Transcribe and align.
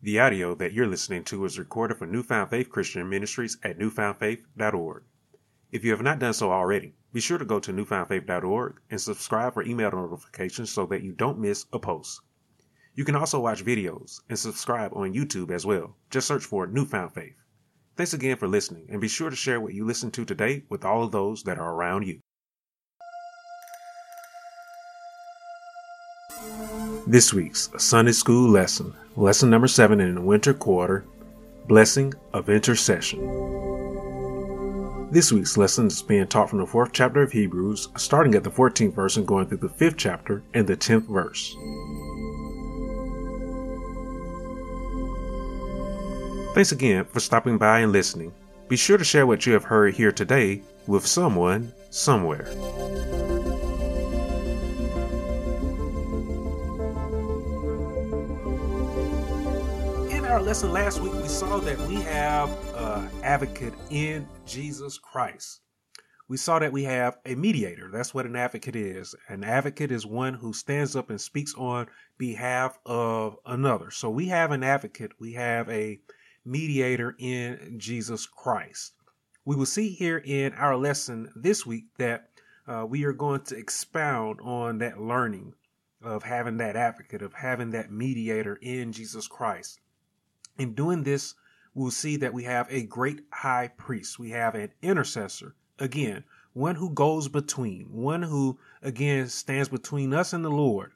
The 0.00 0.20
audio 0.20 0.54
that 0.54 0.72
you're 0.72 0.86
listening 0.86 1.24
to 1.24 1.44
is 1.44 1.58
recorded 1.58 1.98
for 1.98 2.06
Newfound 2.06 2.50
Faith 2.50 2.70
Christian 2.70 3.08
Ministries 3.08 3.58
at 3.64 3.80
newfoundfaith.org. 3.80 5.02
If 5.72 5.84
you 5.84 5.90
have 5.90 6.02
not 6.02 6.20
done 6.20 6.34
so 6.34 6.52
already, 6.52 6.94
be 7.12 7.20
sure 7.20 7.36
to 7.36 7.44
go 7.44 7.58
to 7.58 7.72
newfoundfaith.org 7.72 8.80
and 8.90 9.00
subscribe 9.00 9.54
for 9.54 9.64
email 9.64 9.90
notifications 9.90 10.70
so 10.70 10.86
that 10.86 11.02
you 11.02 11.10
don't 11.10 11.40
miss 11.40 11.66
a 11.72 11.80
post. 11.80 12.20
You 12.94 13.04
can 13.04 13.16
also 13.16 13.40
watch 13.40 13.64
videos 13.64 14.20
and 14.28 14.38
subscribe 14.38 14.92
on 14.94 15.14
YouTube 15.14 15.50
as 15.50 15.66
well. 15.66 15.96
Just 16.10 16.28
search 16.28 16.44
for 16.44 16.68
Newfound 16.68 17.12
Faith. 17.12 17.34
Thanks 17.96 18.14
again 18.14 18.36
for 18.36 18.46
listening 18.46 18.86
and 18.90 19.00
be 19.00 19.08
sure 19.08 19.30
to 19.30 19.36
share 19.36 19.60
what 19.60 19.74
you 19.74 19.84
listened 19.84 20.14
to 20.14 20.24
today 20.24 20.62
with 20.68 20.84
all 20.84 21.02
of 21.02 21.10
those 21.10 21.42
that 21.42 21.58
are 21.58 21.74
around 21.74 22.06
you. 22.06 22.20
This 27.08 27.32
week's 27.32 27.70
Sunday 27.78 28.12
School 28.12 28.50
lesson, 28.50 28.92
lesson 29.16 29.48
number 29.48 29.66
seven 29.66 29.98
in 29.98 30.14
the 30.14 30.20
winter 30.20 30.52
quarter, 30.52 31.06
Blessing 31.66 32.12
of 32.34 32.50
Intercession. 32.50 33.18
This 35.10 35.32
week's 35.32 35.56
lesson 35.56 35.86
is 35.86 36.02
being 36.02 36.26
taught 36.26 36.50
from 36.50 36.58
the 36.58 36.66
fourth 36.66 36.90
chapter 36.92 37.22
of 37.22 37.32
Hebrews, 37.32 37.88
starting 37.96 38.34
at 38.34 38.44
the 38.44 38.50
14th 38.50 38.92
verse 38.92 39.16
and 39.16 39.26
going 39.26 39.46
through 39.46 39.56
the 39.56 39.70
fifth 39.70 39.96
chapter 39.96 40.42
and 40.52 40.66
the 40.66 40.76
10th 40.76 41.06
verse. 41.06 41.56
Thanks 46.54 46.72
again 46.72 47.06
for 47.06 47.20
stopping 47.20 47.56
by 47.56 47.80
and 47.80 47.90
listening. 47.90 48.34
Be 48.68 48.76
sure 48.76 48.98
to 48.98 49.04
share 49.04 49.26
what 49.26 49.46
you 49.46 49.54
have 49.54 49.64
heard 49.64 49.94
here 49.94 50.12
today 50.12 50.60
with 50.86 51.06
someone, 51.06 51.72
somewhere. 51.88 52.48
Our 60.38 60.44
lesson 60.44 60.70
last 60.70 61.00
week, 61.00 61.12
we 61.14 61.26
saw 61.26 61.58
that 61.58 61.76
we 61.88 61.96
have 61.96 62.48
an 62.76 63.10
advocate 63.24 63.74
in 63.90 64.24
Jesus 64.46 64.96
Christ. 64.96 65.62
We 66.28 66.36
saw 66.36 66.60
that 66.60 66.70
we 66.70 66.84
have 66.84 67.18
a 67.26 67.34
mediator. 67.34 67.90
That's 67.92 68.14
what 68.14 68.24
an 68.24 68.36
advocate 68.36 68.76
is. 68.76 69.16
An 69.26 69.42
advocate 69.42 69.90
is 69.90 70.06
one 70.06 70.34
who 70.34 70.52
stands 70.52 70.94
up 70.94 71.10
and 71.10 71.20
speaks 71.20 71.56
on 71.56 71.88
behalf 72.18 72.78
of 72.86 73.36
another. 73.46 73.90
So 73.90 74.10
we 74.10 74.26
have 74.26 74.52
an 74.52 74.62
advocate. 74.62 75.10
We 75.18 75.32
have 75.32 75.68
a 75.70 75.98
mediator 76.44 77.16
in 77.18 77.74
Jesus 77.76 78.24
Christ. 78.24 78.92
We 79.44 79.56
will 79.56 79.66
see 79.66 79.88
here 79.88 80.22
in 80.24 80.52
our 80.52 80.76
lesson 80.76 81.32
this 81.34 81.66
week 81.66 81.86
that 81.98 82.28
uh, 82.68 82.86
we 82.88 83.02
are 83.02 83.12
going 83.12 83.40
to 83.46 83.56
expound 83.56 84.38
on 84.44 84.78
that 84.78 85.00
learning 85.00 85.54
of 86.00 86.22
having 86.22 86.58
that 86.58 86.76
advocate, 86.76 87.22
of 87.22 87.34
having 87.34 87.72
that 87.72 87.90
mediator 87.90 88.56
in 88.62 88.92
Jesus 88.92 89.26
Christ. 89.26 89.80
In 90.58 90.74
doing 90.74 91.04
this, 91.04 91.34
we'll 91.72 91.92
see 91.92 92.16
that 92.16 92.34
we 92.34 92.42
have 92.44 92.66
a 92.70 92.82
great 92.82 93.20
high 93.32 93.68
priest. 93.68 94.18
We 94.18 94.30
have 94.30 94.54
an 94.56 94.70
intercessor. 94.82 95.54
Again, 95.78 96.24
one 96.52 96.74
who 96.74 96.90
goes 96.90 97.28
between, 97.28 97.92
one 97.92 98.22
who, 98.22 98.58
again, 98.82 99.28
stands 99.28 99.68
between 99.68 100.12
us 100.12 100.32
and 100.32 100.44
the 100.44 100.50
Lord. 100.50 100.92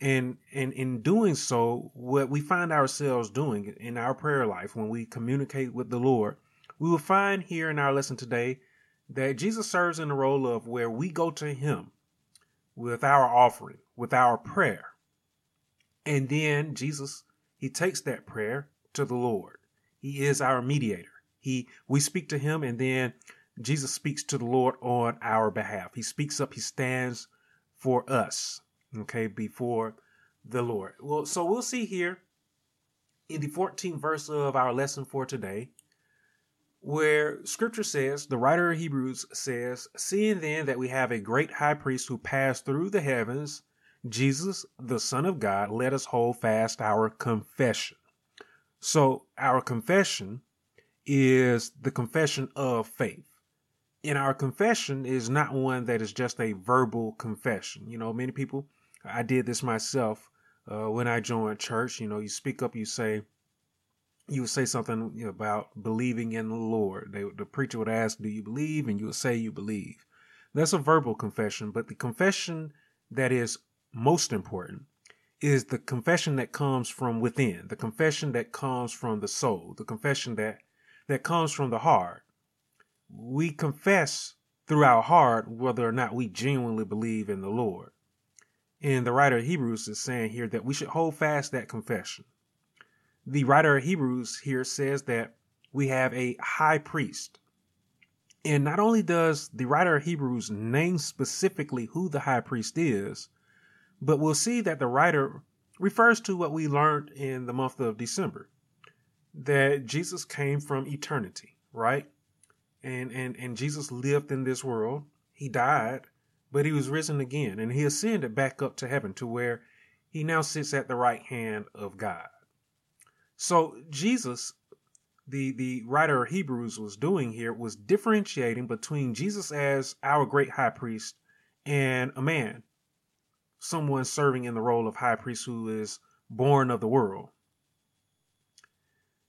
And, 0.00 0.36
and 0.52 0.72
in 0.72 1.02
doing 1.02 1.34
so, 1.34 1.90
what 1.94 2.28
we 2.28 2.40
find 2.40 2.72
ourselves 2.72 3.30
doing 3.30 3.74
in 3.78 3.96
our 3.98 4.14
prayer 4.14 4.46
life 4.46 4.76
when 4.76 4.88
we 4.88 5.04
communicate 5.04 5.74
with 5.74 5.90
the 5.90 5.98
Lord, 5.98 6.36
we 6.78 6.88
will 6.88 6.98
find 6.98 7.42
here 7.42 7.70
in 7.70 7.78
our 7.78 7.92
lesson 7.92 8.16
today 8.16 8.60
that 9.08 9.36
Jesus 9.36 9.70
serves 9.70 9.98
in 9.98 10.08
the 10.08 10.14
role 10.14 10.46
of 10.46 10.66
where 10.66 10.90
we 10.90 11.10
go 11.10 11.30
to 11.32 11.52
Him 11.52 11.90
with 12.76 13.04
our 13.04 13.24
offering, 13.24 13.78
with 13.96 14.12
our 14.12 14.38
prayer. 14.38 14.86
And 16.06 16.28
then 16.28 16.74
Jesus, 16.74 17.24
He 17.56 17.68
takes 17.68 18.00
that 18.02 18.26
prayer 18.26 18.68
to 18.94 19.04
the 19.04 19.14
Lord. 19.14 19.58
He 20.00 20.24
is 20.24 20.40
our 20.40 20.62
mediator. 20.62 21.12
He 21.40 21.68
we 21.88 22.00
speak 22.00 22.28
to 22.30 22.38
him 22.38 22.62
and 22.62 22.78
then 22.78 23.14
Jesus 23.60 23.92
speaks 23.92 24.22
to 24.24 24.38
the 24.38 24.44
Lord 24.44 24.76
on 24.80 25.18
our 25.20 25.50
behalf. 25.50 25.90
He 25.94 26.02
speaks 26.02 26.40
up, 26.40 26.54
he 26.54 26.60
stands 26.60 27.28
for 27.76 28.10
us, 28.10 28.60
okay, 28.96 29.26
before 29.26 29.94
the 30.44 30.62
Lord. 30.62 30.94
Well, 31.00 31.26
so 31.26 31.44
we'll 31.44 31.62
see 31.62 31.84
here 31.84 32.18
in 33.28 33.40
the 33.40 33.48
14th 33.48 34.00
verse 34.00 34.28
of 34.28 34.56
our 34.56 34.72
lesson 34.72 35.04
for 35.04 35.26
today, 35.26 35.70
where 36.80 37.44
scripture 37.44 37.82
says, 37.82 38.26
the 38.26 38.38
writer 38.38 38.72
of 38.72 38.78
Hebrews 38.78 39.26
says, 39.32 39.86
Seeing 39.96 40.40
then 40.40 40.66
that 40.66 40.78
we 40.78 40.88
have 40.88 41.12
a 41.12 41.20
great 41.20 41.52
high 41.52 41.74
priest 41.74 42.08
who 42.08 42.18
passed 42.18 42.64
through 42.64 42.90
the 42.90 43.00
heavens, 43.00 43.62
Jesus, 44.08 44.66
the 44.78 44.98
Son 44.98 45.24
of 45.24 45.38
God, 45.38 45.70
let 45.70 45.92
us 45.92 46.06
hold 46.06 46.40
fast 46.40 46.80
our 46.80 47.08
confession. 47.08 47.96
So 48.84 49.26
our 49.38 49.60
confession 49.60 50.42
is 51.06 51.70
the 51.80 51.92
confession 51.92 52.48
of 52.56 52.88
faith. 52.88 53.24
And 54.02 54.18
our 54.18 54.34
confession 54.34 55.06
is 55.06 55.30
not 55.30 55.54
one 55.54 55.84
that 55.84 56.02
is 56.02 56.12
just 56.12 56.40
a 56.40 56.54
verbal 56.54 57.12
confession. 57.12 57.88
You 57.88 57.98
know, 57.98 58.12
many 58.12 58.32
people, 58.32 58.66
I 59.04 59.22
did 59.22 59.46
this 59.46 59.62
myself 59.62 60.28
uh, 60.68 60.90
when 60.90 61.06
I 61.06 61.20
joined 61.20 61.60
church. 61.60 62.00
You 62.00 62.08
know, 62.08 62.18
you 62.18 62.28
speak 62.28 62.60
up, 62.60 62.74
you 62.74 62.84
say, 62.84 63.22
you 64.28 64.40
would 64.40 64.50
say 64.50 64.64
something 64.64 65.22
about 65.28 65.80
believing 65.80 66.32
in 66.32 66.48
the 66.48 66.56
Lord. 66.56 67.12
They, 67.12 67.22
the 67.22 67.46
preacher 67.46 67.78
would 67.78 67.88
ask, 67.88 68.18
Do 68.18 68.28
you 68.28 68.42
believe? 68.42 68.88
And 68.88 68.98
you 68.98 69.06
would 69.06 69.14
say 69.14 69.36
you 69.36 69.52
believe. 69.52 70.04
That's 70.54 70.72
a 70.72 70.78
verbal 70.78 71.14
confession, 71.14 71.70
but 71.70 71.86
the 71.86 71.94
confession 71.94 72.72
that 73.12 73.30
is 73.30 73.58
most 73.94 74.32
important 74.32 74.86
is 75.42 75.64
the 75.64 75.78
confession 75.78 76.36
that 76.36 76.52
comes 76.52 76.88
from 76.88 77.20
within, 77.20 77.66
the 77.68 77.76
confession 77.76 78.32
that 78.32 78.52
comes 78.52 78.92
from 78.92 79.20
the 79.20 79.28
soul, 79.28 79.74
the 79.76 79.84
confession 79.84 80.36
that 80.36 80.58
that 81.08 81.24
comes 81.24 81.52
from 81.52 81.70
the 81.70 81.80
heart. 81.80 82.22
We 83.10 83.50
confess 83.50 84.34
through 84.66 84.84
our 84.84 85.02
heart 85.02 85.48
whether 85.48 85.86
or 85.86 85.92
not 85.92 86.14
we 86.14 86.28
genuinely 86.28 86.84
believe 86.84 87.28
in 87.28 87.40
the 87.40 87.50
Lord. 87.50 87.90
And 88.80 89.04
the 89.04 89.12
writer 89.12 89.38
of 89.38 89.44
Hebrews 89.44 89.88
is 89.88 90.00
saying 90.00 90.30
here 90.30 90.46
that 90.48 90.64
we 90.64 90.74
should 90.74 90.88
hold 90.88 91.16
fast 91.16 91.52
that 91.52 91.68
confession. 91.68 92.24
The 93.26 93.44
writer 93.44 93.76
of 93.76 93.84
Hebrews 93.84 94.38
here 94.38 94.64
says 94.64 95.02
that 95.02 95.34
we 95.72 95.88
have 95.88 96.14
a 96.14 96.36
high 96.40 96.78
priest. 96.78 97.40
And 98.44 98.64
not 98.64 98.80
only 98.80 99.02
does 99.02 99.48
the 99.48 99.66
writer 99.66 99.96
of 99.96 100.04
Hebrews 100.04 100.50
name 100.50 100.98
specifically 100.98 101.86
who 101.86 102.08
the 102.08 102.20
high 102.20 102.40
priest 102.40 102.78
is, 102.78 103.28
but 104.02 104.18
we'll 104.18 104.34
see 104.34 104.60
that 104.60 104.80
the 104.80 104.86
writer 104.88 105.42
refers 105.78 106.20
to 106.20 106.36
what 106.36 106.52
we 106.52 106.66
learned 106.66 107.10
in 107.10 107.46
the 107.46 107.52
month 107.52 107.78
of 107.78 107.96
December 107.96 108.48
that 109.32 109.86
Jesus 109.86 110.24
came 110.24 110.60
from 110.60 110.88
eternity, 110.88 111.56
right? 111.72 112.06
And 112.82 113.12
and 113.12 113.36
and 113.36 113.56
Jesus 113.56 113.92
lived 113.92 114.32
in 114.32 114.42
this 114.42 114.64
world. 114.64 115.04
He 115.32 115.48
died, 115.48 116.02
but 116.50 116.66
he 116.66 116.72
was 116.72 116.88
risen 116.88 117.20
again 117.20 117.60
and 117.60 117.72
he 117.72 117.84
ascended 117.84 118.34
back 118.34 118.60
up 118.60 118.76
to 118.78 118.88
heaven 118.88 119.14
to 119.14 119.26
where 119.26 119.62
he 120.10 120.24
now 120.24 120.42
sits 120.42 120.74
at 120.74 120.88
the 120.88 120.96
right 120.96 121.22
hand 121.22 121.66
of 121.74 121.96
God. 121.96 122.26
So 123.36 123.76
Jesus 123.88 124.52
the 125.28 125.52
the 125.52 125.84
writer 125.86 126.24
of 126.24 126.30
Hebrews 126.30 126.78
was 126.78 126.96
doing 126.96 127.32
here 127.32 127.52
was 127.52 127.76
differentiating 127.76 128.66
between 128.66 129.14
Jesus 129.14 129.52
as 129.52 129.94
our 130.02 130.26
great 130.26 130.50
high 130.50 130.70
priest 130.70 131.14
and 131.64 132.10
a 132.16 132.22
man 132.22 132.64
someone 133.62 134.04
serving 134.04 134.44
in 134.44 134.54
the 134.54 134.60
role 134.60 134.88
of 134.88 134.96
high 134.96 135.14
priest 135.14 135.46
who 135.46 135.68
is 135.68 136.00
born 136.28 136.70
of 136.70 136.80
the 136.80 136.88
world. 136.88 137.28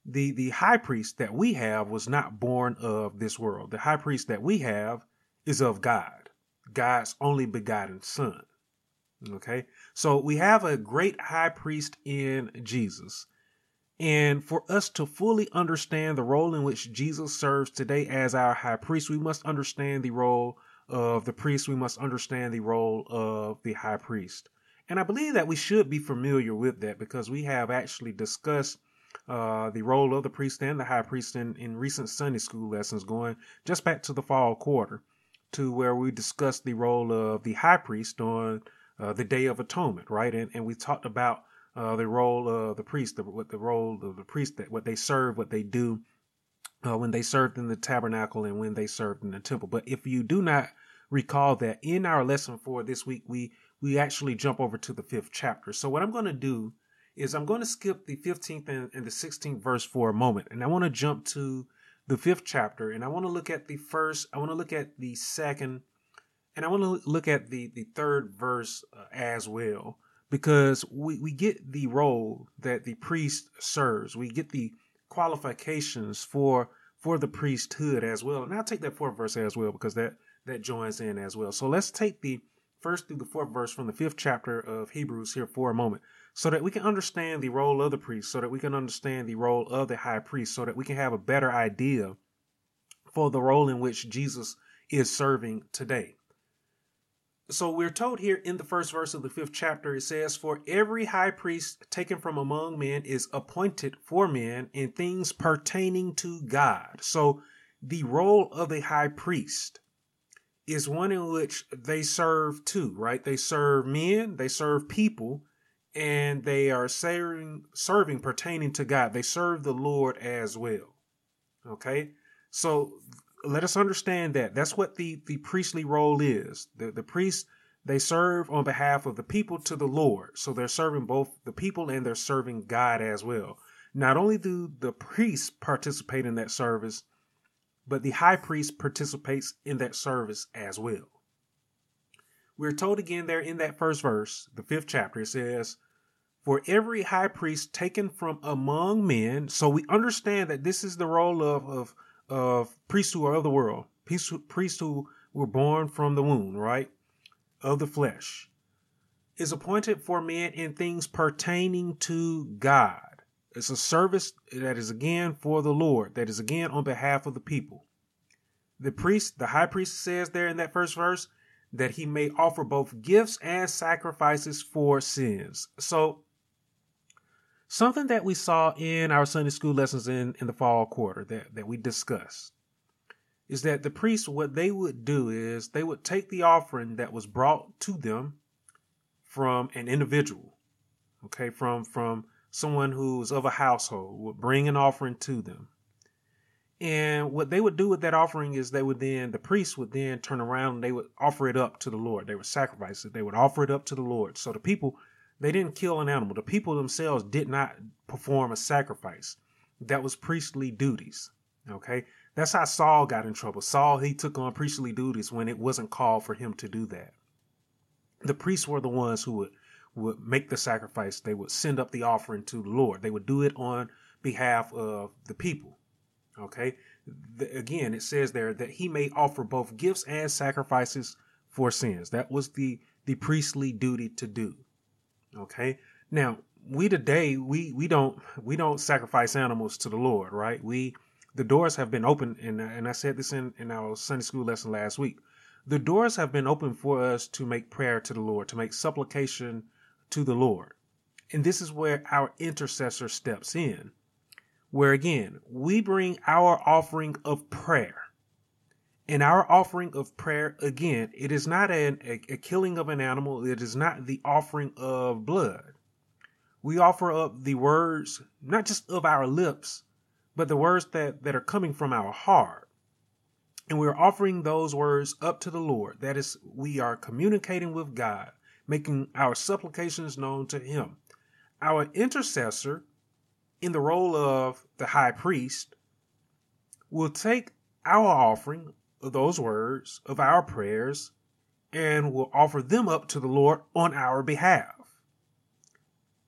The 0.06 0.32
the 0.32 0.50
high 0.50 0.78
priest 0.78 1.20
that 1.20 1.34
we 1.34 1.54
have 1.54 1.90
was 1.90 2.10
not 2.10 2.40
born 2.40 2.76
of 2.80 3.20
this 3.20 3.38
world. 3.38 3.72
The 3.72 3.78
high 3.78 3.98
priest 3.98 4.28
that 4.30 4.42
we 4.42 4.58
have 4.60 5.02
is 5.46 5.62
of 5.62 5.82
God, 5.82 6.30
God's 6.74 7.16
only 7.22 7.46
begotten 7.46 8.02
son. 8.02 8.44
Okay? 9.36 9.66
So 9.94 10.20
we 10.20 10.38
have 10.38 10.66
a 10.66 10.78
great 10.78 11.22
high 11.22 11.50
priest 11.50 11.96
in 12.04 12.52
Jesus. 12.64 13.28
And 14.00 14.44
for 14.44 14.64
us 14.68 14.90
to 14.90 15.06
fully 15.06 15.48
understand 15.54 16.18
the 16.18 16.24
role 16.24 16.56
in 16.56 16.64
which 16.64 16.92
Jesus 16.92 17.40
serves 17.40 17.70
today 17.70 18.08
as 18.08 18.34
our 18.34 18.56
high 18.56 18.78
priest, 18.78 19.10
we 19.10 19.20
must 19.20 19.46
understand 19.46 20.04
the 20.04 20.12
role 20.12 20.58
of 20.90 21.26
the 21.26 21.34
priest, 21.34 21.68
we 21.68 21.76
must 21.76 21.98
understand 21.98 22.54
the 22.54 22.60
role 22.60 23.06
of 23.10 23.62
the 23.64 23.74
high 23.74 23.98
priest. 23.98 24.50
And 24.90 25.00
I 25.00 25.04
believe 25.04 25.34
that 25.34 25.48
we 25.48 25.56
should 25.56 25.90
be 25.90 26.00
familiar 26.00 26.54
with 26.54 26.82
that 26.82 27.00
because 27.00 27.30
we 27.30 27.44
have 27.44 27.72
actually 27.72 28.12
discussed 28.12 28.80
uh, 29.28 29.70
the 29.70 29.82
role 29.82 30.16
of 30.16 30.24
the 30.24 30.30
priest 30.30 30.62
and 30.62 30.80
the 30.80 30.84
high 30.84 31.02
priest 31.02 31.36
in, 31.36 31.56
in 31.56 31.78
recent 31.78 32.10
Sunday 32.10 32.40
school 32.40 32.70
lessons, 32.70 33.04
going 33.04 33.36
just 33.66 33.84
back 33.84 34.04
to 34.04 34.14
the 34.14 34.22
fall 34.22 34.56
quarter, 34.56 35.02
to 35.54 35.72
where 35.72 35.96
we 35.96 36.12
discussed 36.12 36.66
the 36.66 36.74
role 36.74 37.12
of 37.14 37.44
the 37.44 37.54
high 37.54 37.78
priest 37.78 38.20
on 38.20 38.62
uh, 39.00 39.14
the 39.14 39.24
Day 39.24 39.46
of 39.46 39.60
Atonement, 39.60 40.10
right? 40.10 40.34
And, 40.34 40.52
and 40.54 40.66
we 40.66 40.76
talked 40.76 41.06
about 41.06 41.44
uh, 41.76 41.96
the 41.96 42.08
role 42.08 42.50
of 42.50 42.78
the 42.78 42.84
priest, 42.84 43.16
the, 43.16 43.24
what 43.24 43.50
the 43.50 43.58
role 43.58 44.00
of 44.02 44.16
the 44.16 44.24
priest, 44.24 44.58
that 44.58 44.72
what 44.72 44.86
they 44.86 44.96
serve, 44.96 45.38
what 45.38 45.50
they 45.50 45.64
do, 45.64 46.02
uh, 46.86 46.98
when 46.98 47.12
they 47.12 47.22
served 47.22 47.58
in 47.58 47.68
the 47.68 47.76
tabernacle 47.76 48.46
and 48.46 48.60
when 48.60 48.74
they 48.74 48.88
served 48.88 49.24
in 49.24 49.32
the 49.32 49.40
temple. 49.40 49.68
But 49.68 49.88
if 49.88 50.06
you 50.06 50.24
do 50.24 50.42
not 50.42 50.70
recall 51.10 51.56
that 51.58 51.80
in 51.82 52.06
our 52.06 52.24
lesson 52.24 52.58
for 52.58 52.84
this 52.84 53.06
week, 53.06 53.24
we 53.28 53.54
we 53.82 53.98
actually 53.98 54.36
jump 54.36 54.60
over 54.60 54.78
to 54.78 54.94
the 54.94 55.04
fifth 55.04 55.30
chapter. 55.32 55.74
So 55.74 55.90
what 55.90 56.02
I'm 56.02 56.12
going 56.12 56.26
to 56.26 56.34
do 56.34 56.74
is 57.16 57.36
I'm 57.36 57.46
going 57.46 57.60
to 57.60 57.66
skip 57.66 58.06
the 58.06 58.16
15th 58.16 58.70
and, 58.70 58.90
and 58.94 59.06
the 59.06 59.12
16th 59.12 59.62
verse 59.62 59.84
for 59.84 60.10
a 60.10 60.14
moment, 60.14 60.48
and 60.52 60.64
I 60.64 60.68
want 60.68 60.84
to 60.84 60.90
jump 60.90 61.26
to 61.28 61.68
the 62.08 62.18
fifth 62.18 62.44
chapter, 62.46 62.92
and 62.92 63.04
I 63.04 63.08
want 63.08 63.26
to 63.26 63.32
look 63.32 63.50
at 63.50 63.68
the 63.68 63.78
first, 63.78 64.28
I 64.34 64.40
want 64.40 64.52
to 64.52 64.56
look 64.56 64.74
at 64.74 64.98
the 64.98 65.16
second, 65.16 65.82
and 66.56 66.66
I 66.66 66.70
want 66.70 66.84
to 66.84 67.10
look 67.10 67.28
at 67.28 67.50
the 67.50 67.72
the 67.74 67.86
third 67.96 68.32
verse 68.38 68.84
uh, 68.98 69.06
as 69.12 69.48
well, 69.48 70.00
because 70.30 70.84
we 70.92 71.20
we 71.20 71.32
get 71.32 71.72
the 71.72 71.88
role 71.88 72.48
that 72.60 72.84
the 72.84 72.96
priest 72.96 73.50
serves, 73.60 74.16
we 74.16 74.30
get 74.30 74.50
the 74.50 74.72
qualifications 75.14 76.24
for 76.24 76.70
for 76.98 77.18
the 77.18 77.28
priesthood 77.28 78.04
as 78.04 78.24
well, 78.24 78.44
and 78.44 78.54
I'll 78.54 78.64
take 78.64 78.82
that 78.82 78.96
fourth 78.96 79.18
verse 79.18 79.38
as 79.38 79.56
well 79.56 79.72
because 79.72 79.94
that 79.94 80.14
that 80.46 80.62
joins 80.62 81.02
in 81.02 81.18
as 81.18 81.38
well. 81.38 81.52
So 81.52 81.68
let's 81.68 81.92
take 81.92 82.22
the 82.22 82.42
first 82.82 83.08
through 83.08 83.18
the 83.18 83.26
fourth 83.26 83.50
verse 83.50 83.72
from 83.72 83.88
the 83.88 83.94
fifth 83.94 84.18
chapter 84.18 84.60
of 84.60 84.90
Hebrews 84.90 85.34
here 85.34 85.48
for 85.48 85.70
a 85.70 85.76
moment 85.76 86.02
so 86.34 86.50
that 86.50 86.64
we 86.64 86.72
can 86.72 86.82
understand 86.82 87.42
the 87.42 87.50
role 87.50 87.82
of 87.82 87.92
the 87.92 87.98
priest, 87.98 88.32
so 88.32 88.42
that 88.42 88.50
we 88.50 88.60
can 88.60 88.74
understand 88.74 89.28
the 89.28 89.36
role 89.36 89.68
of 89.68 89.88
the 89.88 89.98
high 89.98 90.20
priest, 90.20 90.56
so 90.56 90.66
that 90.66 90.76
we 90.76 90.84
can 90.84 90.96
have 90.96 91.14
a 91.14 91.18
better 91.18 91.52
idea 91.52 92.16
for 93.14 93.30
the 93.30 93.42
role 93.42 93.70
in 93.70 93.80
which 93.80 94.10
Jesus 94.10 94.56
is 94.90 95.16
serving 95.16 95.64
today. 95.72 96.16
So 97.50 97.70
we're 97.70 97.90
told 97.90 98.20
here 98.20 98.38
in 98.38 98.58
the 98.58 98.64
first 98.64 98.92
verse 98.92 99.14
of 99.14 99.22
the 99.22 99.30
fifth 99.30 99.52
chapter, 99.52 99.96
it 99.96 100.02
says, 100.02 100.36
For 100.36 100.62
every 100.66 101.06
high 101.06 101.32
priest 101.32 101.86
taken 101.90 102.18
from 102.18 102.38
among 102.38 102.80
men 102.80 103.04
is 103.04 103.28
appointed 103.34 103.98
for 104.02 104.28
men 104.28 104.70
in 104.74 104.92
things 104.92 105.34
pertaining 105.34 106.16
to 106.16 106.42
God. 106.42 107.00
So 107.02 107.42
the 107.82 108.04
role 108.04 108.50
of 108.54 108.72
a 108.72 108.80
high 108.80 109.10
priest 109.10 109.82
is 110.66 110.88
one 110.88 111.12
in 111.12 111.32
which 111.34 111.66
they 111.72 112.02
serve 112.02 112.64
too, 112.64 112.94
right? 112.98 113.22
They 113.22 113.36
serve 113.36 113.86
men, 113.86 114.38
they 114.38 114.48
serve 114.48 114.88
people, 114.88 115.44
and 115.94 116.44
they 116.46 116.72
are 116.72 116.88
serving, 116.88 117.66
serving 117.76 118.20
pertaining 118.20 118.72
to 118.74 118.86
God. 118.86 119.12
They 119.12 119.22
serve 119.22 119.64
the 119.64 119.74
Lord 119.74 120.18
as 120.18 120.58
well. 120.58 120.96
Okay? 121.68 122.12
So 122.52 122.94
let 123.44 123.64
us 123.64 123.76
understand 123.78 124.34
that. 124.36 124.56
That's 124.56 124.78
what 124.78 124.96
the, 124.96 125.22
the 125.26 125.38
priestly 125.38 125.84
role 125.84 126.22
is. 126.22 126.68
The, 126.78 126.92
the 126.92 127.04
priests, 127.04 127.46
they 127.86 128.00
serve 128.00 128.50
on 128.50 128.64
behalf 128.64 129.06
of 129.06 129.16
the 129.16 129.24
people 129.24 129.60
to 129.60 129.76
the 129.76 129.88
Lord. 129.88 130.38
So 130.38 130.54
they're 130.54 130.68
serving 130.68 131.06
both 131.06 131.30
the 131.44 131.52
people 131.52 131.90
and 131.90 132.06
they're 132.06 132.16
serving 132.16 132.66
God 132.66 133.02
as 133.02 133.24
well. 133.24 133.58
Not 133.94 134.18
only 134.18 134.38
do 134.38 134.72
the 134.80 134.92
priests 134.92 135.50
participate 135.50 136.26
in 136.26 136.36
that 136.36 136.52
service, 136.52 137.04
but 137.86 138.02
the 138.02 138.12
high 138.12 138.38
priest 138.38 138.80
participates 138.80 139.54
in 139.66 139.78
that 139.80 139.96
service 139.96 140.48
as 140.56 140.80
well. 140.80 141.10
We're 142.58 142.72
told 142.72 143.00
again 143.00 143.28
there 143.28 143.40
in 143.40 143.58
that 143.58 143.78
first 143.78 144.02
verse, 144.02 144.48
the 144.54 144.64
fifth 144.64 144.88
chapter, 144.88 145.22
it 145.22 145.28
says, 145.28 145.78
For 146.46 146.62
every 146.68 147.04
high 147.04 147.28
priest 147.28 147.74
taken 147.74 148.10
from 148.10 148.40
among 148.42 149.06
men, 149.06 149.50
so 149.50 149.70
we 149.70 149.86
understand 149.90 150.50
that 150.50 150.64
this 150.64 150.84
is 150.84 150.98
the 150.98 151.08
role 151.08 151.44
of, 151.44 151.68
of, 151.68 151.94
of 152.34 152.76
priests 152.88 153.14
who 153.14 153.28
are 153.28 153.36
of 153.36 153.44
the 153.44 153.50
world, 153.52 153.86
priests, 154.06 154.34
priests 154.48 154.80
who 154.80 155.08
were 155.34 155.46
born 155.46 155.88
from 155.88 156.16
the 156.16 156.24
womb, 156.24 156.58
right? 156.58 156.90
Of 157.62 157.78
the 157.78 157.86
flesh, 157.86 158.50
is 159.38 159.52
appointed 159.52 160.02
for 160.02 160.20
men 160.20 160.52
in 160.54 160.74
things 160.74 161.06
pertaining 161.06 161.96
to 161.98 162.46
God. 162.58 163.22
It's 163.56 163.70
a 163.70 163.78
service 163.78 164.34
that 164.52 164.80
is 164.80 164.90
again 164.90 165.36
for 165.36 165.62
the 165.62 165.74
Lord, 165.74 166.16
that 166.16 166.28
is 166.28 166.40
again 166.40 166.72
on 166.72 166.84
behalf 166.84 167.28
of 167.28 167.36
the 167.36 167.40
people. 167.40 167.86
The 168.80 168.92
priest, 168.92 169.38
the 169.38 169.46
high 169.46 169.68
priest 169.68 170.04
says 170.04 170.32
there 170.32 170.48
in 170.48 170.58
that 170.58 170.74
first 170.74 170.96
verse, 170.96 171.28
that 171.72 171.92
he 171.92 172.08
may 172.08 172.32
offer 172.36 172.64
both 172.64 173.00
gifts 173.04 173.38
and 173.44 173.70
sacrifices 173.70 174.64
for 174.64 175.00
sins. 175.00 175.68
So, 175.80 176.23
something 177.74 178.06
that 178.06 178.24
we 178.24 178.36
saw 178.36 178.72
in 178.78 179.10
our 179.10 179.26
Sunday 179.26 179.50
school 179.50 179.74
lessons 179.74 180.08
in, 180.08 180.36
in 180.40 180.46
the 180.46 180.54
fall 180.54 180.86
quarter 180.86 181.26
that, 181.26 181.56
that 181.56 181.68
we 181.68 181.76
discussed 181.76 182.54
is 183.50 183.64
that 183.64 183.82
the 183.82 183.90
priests, 183.90 184.30
what 184.30 184.54
they 184.54 184.70
would 184.70 185.04
do 185.04 185.30
is 185.30 185.70
they 185.70 185.84
would 185.84 186.04
take 186.04 186.30
the 186.30 186.44
offering 186.44 186.98
that 186.98 187.12
was 187.12 187.26
brought 187.26 187.80
to 187.80 187.94
them 187.94 188.36
from 189.24 189.70
an 189.74 189.88
individual, 189.88 190.56
okay, 191.26 191.50
from, 191.50 191.84
from 191.84 192.26
someone 192.52 192.92
who's 192.92 193.32
of 193.32 193.44
a 193.44 193.50
household 193.50 194.20
would 194.20 194.38
bring 194.38 194.68
an 194.68 194.78
offering 194.78 195.16
to 195.16 195.42
them. 195.42 195.68
And 196.80 197.32
what 197.32 197.50
they 197.50 197.60
would 197.60 197.76
do 197.76 197.90
with 197.90 198.02
that 198.02 198.14
offering 198.14 198.54
is 198.54 198.70
they 198.70 198.84
would 198.84 199.00
then, 199.00 199.32
the 199.32 199.40
priest 199.40 199.80
would 199.80 199.92
then 199.92 200.20
turn 200.20 200.42
around 200.42 200.76
and 200.76 200.84
they 200.84 200.92
would 200.92 201.08
offer 201.18 201.48
it 201.48 201.58
up 201.58 201.80
to 201.80 201.90
the 201.90 201.98
Lord. 201.98 202.28
They 202.28 202.36
would 202.36 202.46
sacrifice 202.46 203.04
it. 203.04 203.14
They 203.14 203.24
would 203.24 203.36
offer 203.36 203.64
it 203.64 203.72
up 203.72 203.86
to 203.86 203.96
the 203.96 204.04
Lord. 204.04 204.38
So 204.38 204.52
the 204.52 204.60
people, 204.60 204.98
they 205.40 205.52
didn't 205.52 205.76
kill 205.76 206.00
an 206.02 206.10
animal. 206.10 206.36
The 206.36 206.42
people 206.42 206.76
themselves 206.76 207.24
did 207.24 207.48
not 207.50 207.76
perform 208.08 208.52
a 208.52 208.58
sacrifice. 208.58 209.38
That 209.82 210.04
was 210.04 210.16
priestly 210.16 210.72
duties. 210.72 211.30
Okay. 211.70 212.06
That's 212.36 212.54
how 212.54 212.66
Saul 212.66 213.06
got 213.06 213.26
in 213.26 213.34
trouble. 213.34 213.62
Saul, 213.62 214.00
he 214.00 214.14
took 214.14 214.38
on 214.38 214.54
priestly 214.54 214.92
duties 214.92 215.32
when 215.32 215.48
it 215.48 215.60
wasn't 215.60 215.90
called 215.90 216.24
for 216.24 216.34
him 216.34 216.54
to 216.56 216.68
do 216.68 216.86
that. 216.88 217.14
The 218.22 218.34
priests 218.34 218.68
were 218.68 218.82
the 218.82 218.90
ones 218.90 219.24
who 219.24 219.34
would 219.34 219.52
would 219.96 220.20
make 220.20 220.50
the 220.50 220.58
sacrifice. 220.58 221.20
They 221.20 221.34
would 221.34 221.52
send 221.52 221.80
up 221.80 221.92
the 221.92 222.04
offering 222.04 222.44
to 222.46 222.64
the 222.64 222.70
Lord. 222.70 223.02
They 223.02 223.12
would 223.12 223.28
do 223.28 223.44
it 223.44 223.54
on 223.56 223.90
behalf 224.24 224.74
of 224.74 225.12
the 225.28 225.36
people. 225.36 225.78
Okay. 226.40 226.78
The, 227.38 227.58
again, 227.58 227.94
it 227.94 228.02
says 228.02 228.32
there 228.32 228.54
that 228.56 228.72
he 228.72 228.88
may 228.88 229.12
offer 229.16 229.44
both 229.44 229.78
gifts 229.78 230.04
and 230.06 230.32
sacrifices 230.32 231.16
for 231.48 231.70
sins. 231.70 232.10
That 232.10 232.32
was 232.32 232.50
the, 232.50 232.80
the 233.06 233.16
priestly 233.16 233.72
duty 233.72 234.10
to 234.10 234.26
do. 234.26 234.56
Okay. 235.38 235.80
Now, 236.12 236.38
we 236.70 236.90
today, 236.90 237.38
we, 237.38 237.72
we 237.74 237.88
don't, 237.88 238.18
we 238.42 238.56
don't 238.56 238.80
sacrifice 238.80 239.36
animals 239.36 239.78
to 239.80 239.90
the 239.90 239.98
Lord, 239.98 240.32
right? 240.32 240.64
We, 240.64 240.96
the 241.36 241.44
doors 241.44 241.76
have 241.76 241.92
been 241.92 242.06
open 242.06 242.38
and, 242.42 242.62
and 242.62 242.88
I 242.88 242.92
said 242.92 243.18
this 243.18 243.34
in, 243.34 243.54
in 243.58 243.72
our 243.72 243.96
Sunday 243.96 244.24
school 244.24 244.46
lesson 244.46 244.72
last 244.72 245.00
week. 245.00 245.18
The 245.66 245.80
doors 245.80 246.16
have 246.18 246.32
been 246.32 246.48
open 246.48 246.74
for 246.74 247.02
us 247.02 247.28
to 247.30 247.46
make 247.46 247.70
prayer 247.70 248.00
to 248.02 248.14
the 248.14 248.22
Lord, 248.22 248.48
to 248.50 248.58
make 248.58 248.74
supplication 248.74 249.64
to 250.12 250.24
the 250.24 250.36
Lord. 250.36 250.74
And 251.32 251.44
this 251.44 251.62
is 251.62 251.72
where 251.72 252.04
our 252.12 252.32
intercessor 252.38 253.10
steps 253.10 253.56
in, 253.56 253.92
where 254.72 254.92
again, 254.92 255.40
we 255.50 255.82
bring 255.82 256.20
our 256.28 256.62
offering 256.68 257.16
of 257.26 257.50
prayer. 257.50 258.03
In 259.08 259.22
our 259.22 259.50
offering 259.52 259.96
of 259.96 260.16
prayer, 260.16 260.56
again, 260.60 261.12
it 261.14 261.32
is 261.32 261.48
not 261.48 261.72
an, 261.72 262.00
a, 262.06 262.22
a 262.30 262.38
killing 262.38 262.78
of 262.78 262.90
an 262.90 263.02
animal, 263.02 263.46
it 263.46 263.62
is 263.62 263.76
not 263.76 264.06
the 264.06 264.22
offering 264.24 264.74
of 264.78 265.26
blood. 265.26 265.74
We 266.62 266.78
offer 266.78 267.12
up 267.12 267.44
the 267.44 267.56
words, 267.56 268.22
not 268.42 268.66
just 268.66 268.90
of 268.90 269.06
our 269.06 269.28
lips, 269.28 269.84
but 270.36 270.48
the 270.48 270.56
words 270.56 270.86
that, 270.94 271.24
that 271.24 271.36
are 271.36 271.42
coming 271.42 271.74
from 271.74 271.92
our 271.92 272.14
heart. 272.14 272.70
And 273.70 273.78
we're 273.78 273.96
offering 273.96 274.44
those 274.44 274.74
words 274.74 275.16
up 275.22 275.42
to 275.42 275.52
the 275.52 275.60
Lord. 275.60 275.98
That 276.00 276.16
is, 276.16 276.38
we 276.46 276.80
are 276.80 276.96
communicating 276.96 277.74
with 277.74 277.96
God 277.96 278.32
making 278.68 279.08
our 279.16 279.36
supplications 279.36 280.18
known 280.18 280.48
to 280.48 280.60
him. 280.60 280.98
Our 281.62 281.90
intercessor, 281.94 282.84
in 283.62 283.72
the 283.72 283.82
role 283.82 284.16
of 284.16 284.66
the 284.78 284.86
high 284.86 285.12
priest, 285.12 285.76
will 286.90 287.10
take 287.10 287.52
our 287.86 288.06
offering 288.06 288.74
of 289.04 289.14
those 289.14 289.40
words, 289.40 290.02
of 290.06 290.20
our 290.20 290.42
prayers, 290.42 291.12
and 291.72 292.14
will 292.14 292.32
offer 292.34 292.62
them 292.62 292.88
up 292.88 293.08
to 293.10 293.20
the 293.20 293.28
Lord 293.28 293.62
on 293.76 293.94
our 293.94 294.24
behalf. 294.24 294.76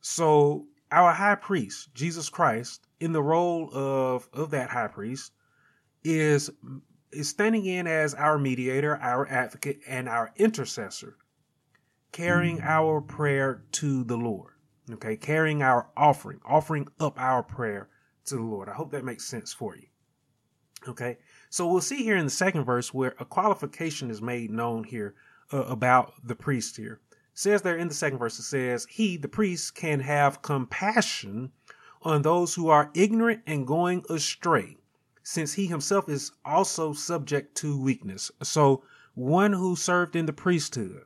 So, 0.01 0.67
our 0.91 1.11
high 1.11 1.35
priest, 1.35 1.93
Jesus 1.95 2.29
Christ, 2.29 2.85
in 2.99 3.11
the 3.11 3.23
role 3.23 3.69
of, 3.73 4.29
of 4.33 4.51
that 4.51 4.69
high 4.69 4.87
priest, 4.87 5.31
is, 6.03 6.51
is 7.11 7.29
standing 7.29 7.65
in 7.65 7.87
as 7.87 8.13
our 8.13 8.37
mediator, 8.37 8.97
our 8.97 9.27
advocate, 9.27 9.79
and 9.87 10.07
our 10.07 10.31
intercessor 10.35 11.17
carrying 12.15 12.59
mm. 12.59 12.65
our 12.65 13.01
prayer 13.01 13.65
to 13.73 14.03
the 14.05 14.15
Lord. 14.15 14.53
Okay, 14.89 15.17
carrying 15.17 15.61
our 15.63 15.89
offering, 15.97 16.39
offering 16.45 16.87
up 16.99 17.19
our 17.19 17.43
prayer 17.43 17.89
to 18.25 18.35
the 18.35 18.41
Lord. 18.41 18.69
I 18.69 18.73
hope 18.73 18.91
that 18.91 19.03
makes 19.03 19.25
sense 19.25 19.51
for 19.51 19.75
you. 19.75 19.87
Okay, 20.87 21.17
so 21.55 21.65
we'll 21.65 21.79
see 21.79 22.03
here 22.03 22.17
in 22.17 22.25
the 22.25 22.29
second 22.29 22.65
verse 22.65 22.93
where 22.93 23.15
a 23.17 23.23
qualification 23.23 24.11
is 24.11 24.21
made 24.21 24.51
known 24.51 24.83
here 24.83 25.15
uh, 25.53 25.63
about 25.63 26.11
the 26.21 26.35
priest 26.35 26.75
here. 26.75 26.99
It 27.11 27.17
says 27.33 27.61
there 27.61 27.77
in 27.77 27.87
the 27.87 27.93
second 27.93 28.19
verse, 28.19 28.37
it 28.37 28.43
says, 28.43 28.85
He, 28.89 29.15
the 29.15 29.29
priest, 29.29 29.73
can 29.73 30.01
have 30.01 30.41
compassion 30.41 31.53
on 32.01 32.23
those 32.23 32.55
who 32.55 32.67
are 32.67 32.91
ignorant 32.93 33.41
and 33.47 33.65
going 33.65 34.03
astray, 34.09 34.75
since 35.23 35.53
he 35.53 35.67
himself 35.67 36.09
is 36.09 36.33
also 36.43 36.91
subject 36.91 37.55
to 37.59 37.81
weakness. 37.81 38.31
So, 38.43 38.83
one 39.13 39.53
who 39.53 39.77
served 39.77 40.17
in 40.17 40.25
the 40.25 40.33
priesthood, 40.33 41.05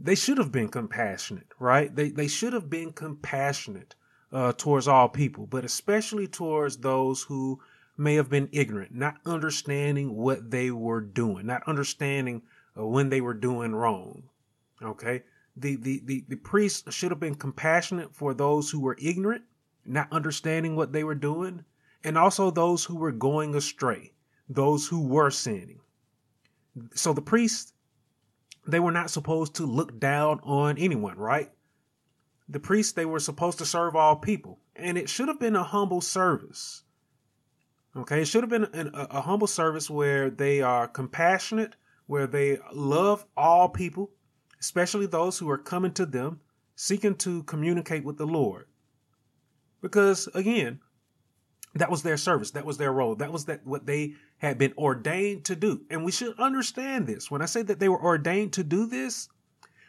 they 0.00 0.16
should 0.16 0.38
have 0.38 0.50
been 0.50 0.68
compassionate, 0.68 1.52
right? 1.60 1.94
They 1.94 2.10
they 2.10 2.26
should 2.26 2.54
have 2.54 2.68
been 2.68 2.92
compassionate 2.92 3.94
uh, 4.32 4.52
towards 4.54 4.88
all 4.88 5.08
people, 5.08 5.46
but 5.46 5.64
especially 5.64 6.26
towards 6.26 6.78
those 6.78 7.22
who 7.22 7.60
may 8.02 8.16
have 8.16 8.28
been 8.28 8.48
ignorant, 8.52 8.94
not 8.94 9.16
understanding 9.24 10.16
what 10.16 10.50
they 10.50 10.70
were 10.70 11.00
doing, 11.00 11.46
not 11.46 11.62
understanding 11.66 12.42
uh, 12.78 12.86
when 12.86 13.08
they 13.08 13.20
were 13.20 13.34
doing 13.34 13.74
wrong. 13.74 14.24
Okay, 14.82 15.22
The, 15.56 15.76
the, 15.76 16.02
the, 16.04 16.24
the 16.28 16.36
priest 16.36 16.92
should 16.92 17.10
have 17.10 17.20
been 17.20 17.34
compassionate 17.36 18.14
for 18.14 18.34
those 18.34 18.70
who 18.70 18.80
were 18.80 18.96
ignorant, 19.00 19.42
not 19.84 20.08
understanding 20.10 20.76
what 20.76 20.92
they 20.92 21.04
were 21.04 21.14
doing, 21.14 21.64
and 22.02 22.18
also 22.18 22.50
those 22.50 22.84
who 22.84 22.96
were 22.96 23.12
going 23.12 23.54
astray, 23.54 24.12
those 24.48 24.88
who 24.88 25.00
were 25.06 25.30
sinning. 25.30 25.80
So 26.94 27.12
the 27.12 27.22
priests, 27.22 27.72
they 28.66 28.80
were 28.80 28.92
not 28.92 29.10
supposed 29.10 29.54
to 29.56 29.66
look 29.66 30.00
down 30.00 30.40
on 30.42 30.78
anyone, 30.78 31.18
right? 31.18 31.50
The 32.48 32.60
priests, 32.60 32.92
they 32.92 33.06
were 33.06 33.20
supposed 33.20 33.58
to 33.58 33.66
serve 33.66 33.94
all 33.94 34.16
people, 34.16 34.58
and 34.74 34.98
it 34.98 35.08
should 35.08 35.28
have 35.28 35.38
been 35.38 35.56
a 35.56 35.62
humble 35.62 36.00
service. 36.00 36.82
Okay, 37.94 38.22
it 38.22 38.24
should 38.24 38.42
have 38.42 38.50
been 38.50 38.64
a, 38.72 39.06
a 39.10 39.20
humble 39.20 39.46
service 39.46 39.90
where 39.90 40.30
they 40.30 40.62
are 40.62 40.88
compassionate, 40.88 41.76
where 42.06 42.26
they 42.26 42.58
love 42.72 43.26
all 43.36 43.68
people, 43.68 44.10
especially 44.60 45.06
those 45.06 45.38
who 45.38 45.50
are 45.50 45.58
coming 45.58 45.92
to 45.92 46.06
them 46.06 46.40
seeking 46.74 47.14
to 47.16 47.42
communicate 47.42 48.02
with 48.02 48.16
the 48.16 48.26
Lord. 48.26 48.66
Because 49.82 50.26
again, 50.34 50.80
that 51.74 51.90
was 51.90 52.02
their 52.02 52.16
service, 52.16 52.50
that 52.52 52.64
was 52.64 52.78
their 52.78 52.92
role, 52.92 53.14
that 53.16 53.32
was 53.32 53.44
that 53.46 53.66
what 53.66 53.84
they 53.84 54.14
had 54.38 54.56
been 54.58 54.72
ordained 54.78 55.44
to 55.44 55.56
do. 55.56 55.82
And 55.90 56.04
we 56.04 56.12
should 56.12 56.38
understand 56.38 57.06
this. 57.06 57.30
When 57.30 57.42
I 57.42 57.46
say 57.46 57.62
that 57.62 57.78
they 57.78 57.88
were 57.88 58.02
ordained 58.02 58.54
to 58.54 58.64
do 58.64 58.86
this, 58.86 59.28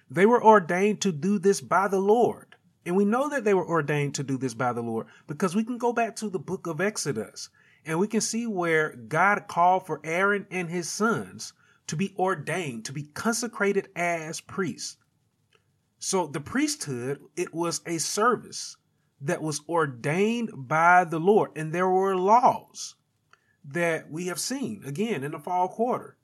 they 0.10 0.26
were 0.26 0.44
ordained 0.44 1.02
to 1.02 1.12
do 1.12 1.40
this 1.40 1.62
by 1.62 1.88
the 1.88 2.00
Lord. 2.00 2.56
And 2.86 2.98
we 2.98 3.06
know 3.06 3.30
that 3.30 3.46
they 3.46 3.54
were 3.54 3.68
ordained 3.68 4.16
to 4.16 4.24
do 4.24 4.38
this 4.38 4.54
by 4.54 4.74
the 4.74 4.82
Lord 4.82 5.08
because 5.26 5.56
we 5.56 5.64
can 5.64 5.78
go 5.78 5.94
back 5.94 6.18
to 6.18 6.30
the 6.30 6.40
book 6.40 6.68
of 6.68 6.82
Exodus 6.82 7.50
and 7.86 8.00
we 8.00 8.08
can 8.08 8.22
see 8.22 8.48
where 8.48 8.96
God 8.96 9.48
called 9.48 9.86
for 9.86 10.00
Aaron 10.04 10.48
and 10.50 10.70
his 10.70 10.90
sons 10.90 11.54
to 11.88 11.96
be 11.96 12.14
ordained, 12.18 12.86
to 12.86 12.94
be 12.94 13.04
consecrated 13.04 13.90
as 13.96 14.40
priests. 14.42 14.98
So 16.00 16.28
the 16.28 16.40
priesthood, 16.40 17.20
it 17.36 17.54
was 17.54 17.82
a 17.86 17.98
service 17.98 18.78
that 19.22 19.42
was 19.42 19.62
ordained 19.68 20.52
by 20.54 21.06
the 21.06 21.20
Lord. 21.20 21.52
And 21.56 21.72
there 21.72 21.90
were 21.90 22.16
laws 22.16 22.96
that 23.66 24.12
we 24.12 24.28
have 24.28 24.40
seen 24.40 24.84
again 24.86 25.24
in 25.24 25.32
the 25.32 25.40
fall 25.40 25.70
quarter 25.70 26.18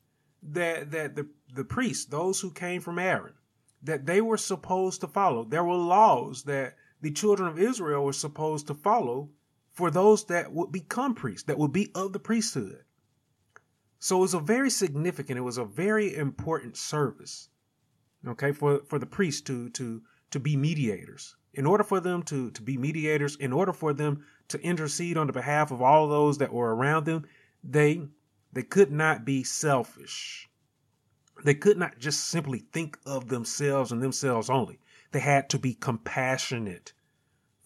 that, 0.44 0.92
that 0.92 1.16
the, 1.16 1.28
the 1.54 1.63
priests, 1.63 2.06
those 2.06 2.42
who 2.42 2.51
came 2.51 2.82
from 2.82 3.00
Aaron, 3.00 3.34
that 3.82 4.06
they 4.06 4.22
were 4.22 4.38
supposed 4.38 5.01
to 5.01 5.08
follow. 5.08 5.46
There 5.46 5.63
were 5.63 5.75
laws 5.75 6.44
that 6.44 6.75
the 7.01 7.12
children 7.12 7.48
of 7.48 7.60
Israel 7.60 8.04
were 8.04 8.13
supposed 8.13 8.68
to 8.68 8.74
follow 8.74 9.30
for 9.79 9.89
those 9.89 10.25
that 10.25 10.51
would 10.51 10.74
become 10.74 11.15
priests, 11.15 11.43
that 11.43 11.57
would 11.57 11.71
be 11.71 11.89
of 11.95 12.12
the 12.12 12.19
priesthood. 12.19 12.83
So 13.98 14.17
it 14.17 14.19
was 14.19 14.33
a 14.33 14.39
very 14.41 14.69
significant, 14.69 15.38
it 15.38 15.43
was 15.43 15.57
a 15.57 15.63
very 15.63 16.17
important 16.17 16.75
service, 16.75 17.48
okay, 18.27 18.51
for, 18.51 18.81
for 18.89 19.00
the 19.00 19.05
priests 19.05 19.39
to, 19.43 19.69
to, 19.69 20.01
to 20.31 20.39
be 20.41 20.57
mediators. 20.57 21.38
In 21.53 21.65
order 21.65 21.86
for 21.86 22.01
them 22.01 22.24
to, 22.24 22.51
to 22.51 22.62
be 22.62 22.77
mediators, 22.77 23.38
in 23.38 23.53
order 23.53 23.71
for 23.71 23.93
them 23.93 24.25
to 24.50 24.62
intercede 24.62 25.15
on 25.15 25.27
the 25.27 25.33
behalf 25.33 25.71
of 25.71 25.81
all 25.81 26.09
those 26.09 26.39
that 26.39 26.51
were 26.51 26.75
around 26.75 27.05
them, 27.05 27.25
they, 27.63 28.01
they 28.51 28.63
could 28.63 28.91
not 28.91 29.24
be 29.24 29.45
selfish. 29.45 30.50
They 31.45 31.53
could 31.53 31.77
not 31.77 32.00
just 32.00 32.25
simply 32.25 32.65
think 32.74 33.00
of 33.05 33.29
themselves 33.29 33.93
and 33.93 34.03
themselves 34.03 34.50
only. 34.50 34.77
They 35.13 35.21
had 35.21 35.50
to 35.51 35.57
be 35.57 35.74
compassionate 35.74 36.91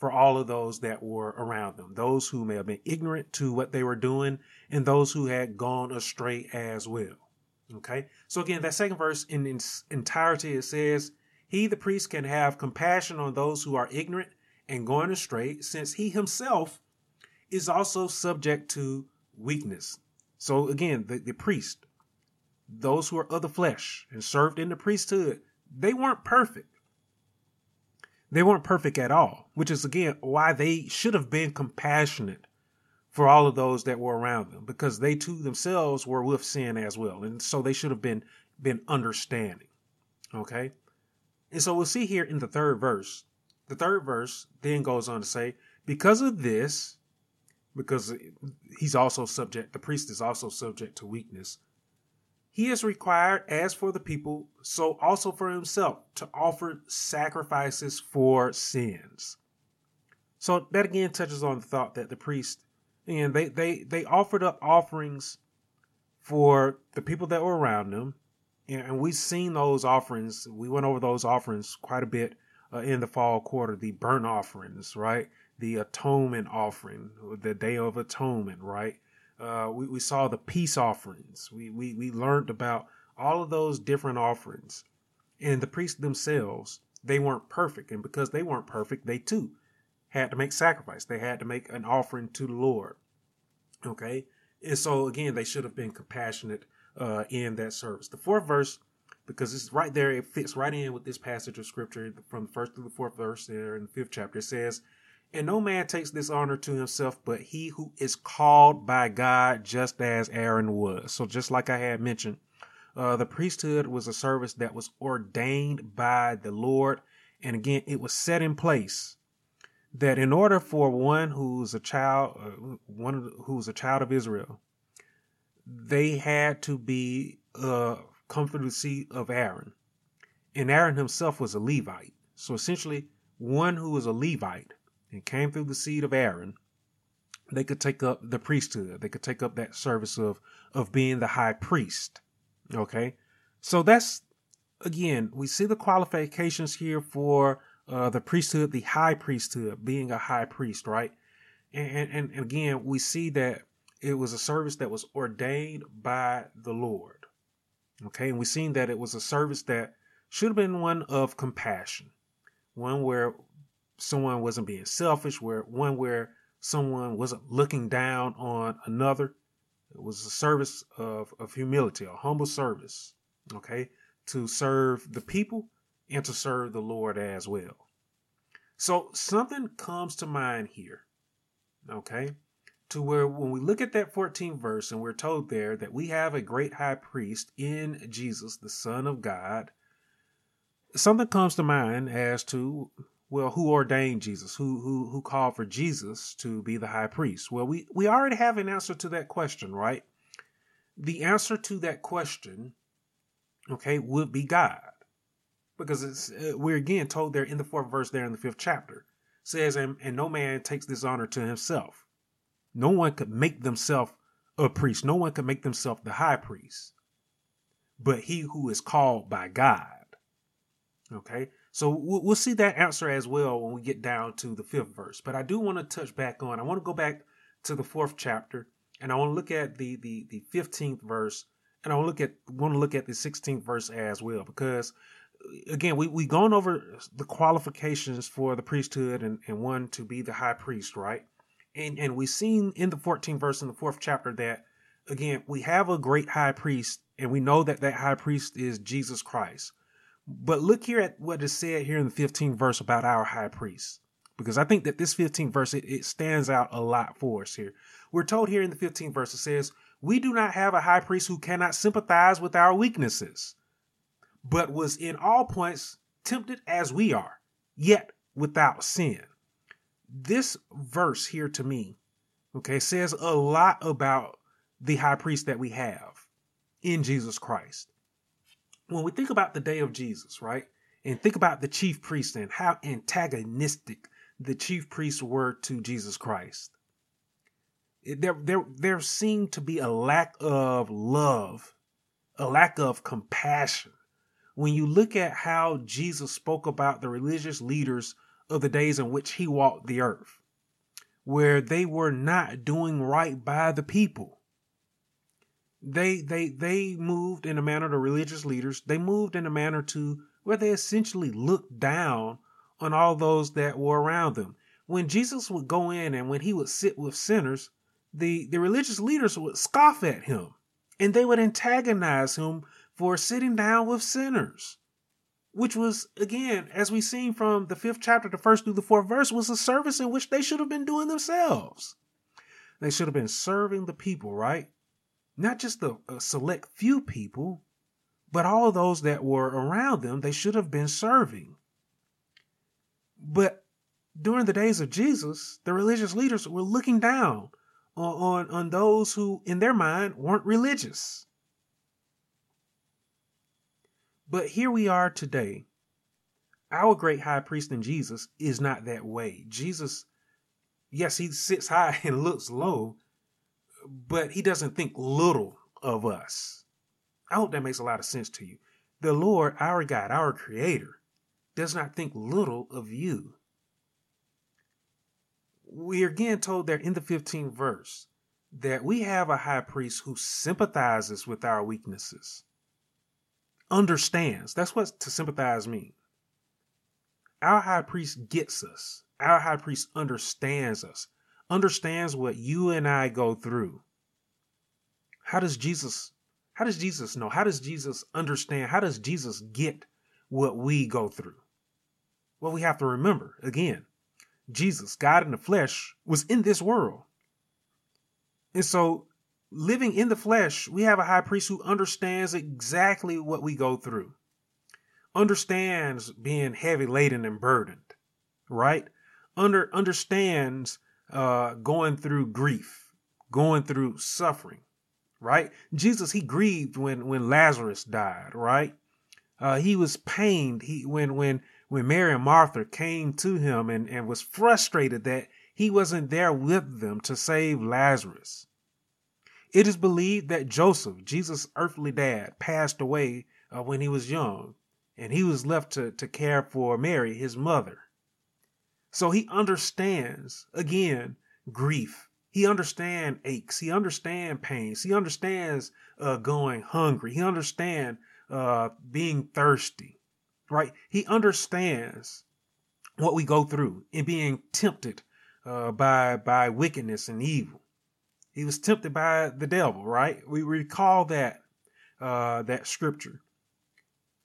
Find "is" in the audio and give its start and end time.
17.49-17.69, 29.69-29.85, 50.09-50.21, 52.69-52.83, 107.97-108.15, 218.69-218.79, 248.57-248.77, 251.43-251.57, 358.39-358.59, 439.67-439.77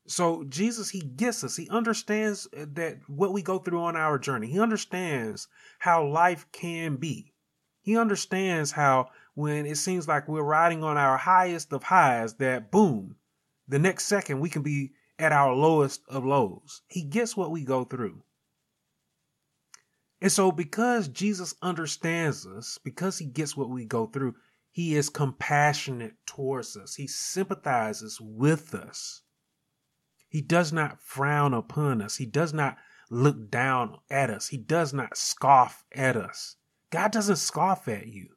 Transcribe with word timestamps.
So 0.09 0.43
Jesus, 0.45 0.89
he 0.89 1.01
gets 1.01 1.45
us. 1.45 1.55
He 1.57 1.69
understands 1.69 2.49
uh, 2.57 2.65
that 2.73 2.99
what 3.09 3.35
we 3.35 3.43
go 3.43 3.59
through 3.59 3.83
on 3.83 3.95
our 3.95 4.19
journey. 4.19 4.47
He 4.47 4.59
understands 4.59 5.49
how 5.79 6.07
life 6.07 6.47
can 6.51 6.97
be. 6.97 7.35
He 7.83 7.97
understands 7.97 8.73
how 8.73 9.11
when 9.35 9.67
it 9.67 9.77
seems 9.77 10.09
like 10.09 10.27
we're 10.27 10.43
riding 10.43 10.83
on 10.83 10.97
our 10.97 11.19
highest 11.19 11.73
of 11.75 11.83
highs, 11.83 12.35
that 12.35 12.71
boom, 12.71 13.17
the 13.69 13.79
next 13.79 14.07
second 14.07 14.41
we 14.41 14.49
can 14.49 14.63
be 14.63 14.93
at 15.19 15.33
our 15.33 15.55
lowest 15.55 16.01
of 16.09 16.25
lows. 16.25 16.81
He 16.89 17.03
gets 17.03 17.37
what 17.37 17.51
we 17.51 17.65
go 17.65 17.85
through. 17.85 18.23
And 20.23 20.33
so, 20.33 20.51
because 20.51 21.09
Jesus 21.09 21.55
understands 21.61 22.47
us, 22.47 22.79
because 22.83 23.19
he 23.19 23.27
gets 23.27 23.57
what 23.57 23.69
we 23.69 23.85
go 23.85 24.07
through, 24.07 24.37
he 24.71 24.97
is 24.97 25.11
compassionate 25.11 26.15
towards 26.25 26.77
us. 26.77 26.95
He 26.95 27.07
sympathizes 27.07 28.19
with 28.21 28.75
us. 28.75 29.23
He 30.29 30.43
does 30.43 30.73
not 30.73 31.01
frown 31.01 31.55
upon 31.55 32.03
us. 32.03 32.17
He 32.17 32.27
does 32.27 32.53
not 32.53 32.77
look 33.11 33.51
down 33.51 33.99
at 34.11 34.31
us. 34.31 34.49
He 34.49 34.59
does 34.59 34.93
not 34.93 35.17
scoff 35.17 35.85
at 35.93 36.17
us. 36.17 36.57
God 36.91 37.13
doesn't 37.13 37.37
scoff 37.37 37.89
at 37.89 38.07
you. 38.07 38.29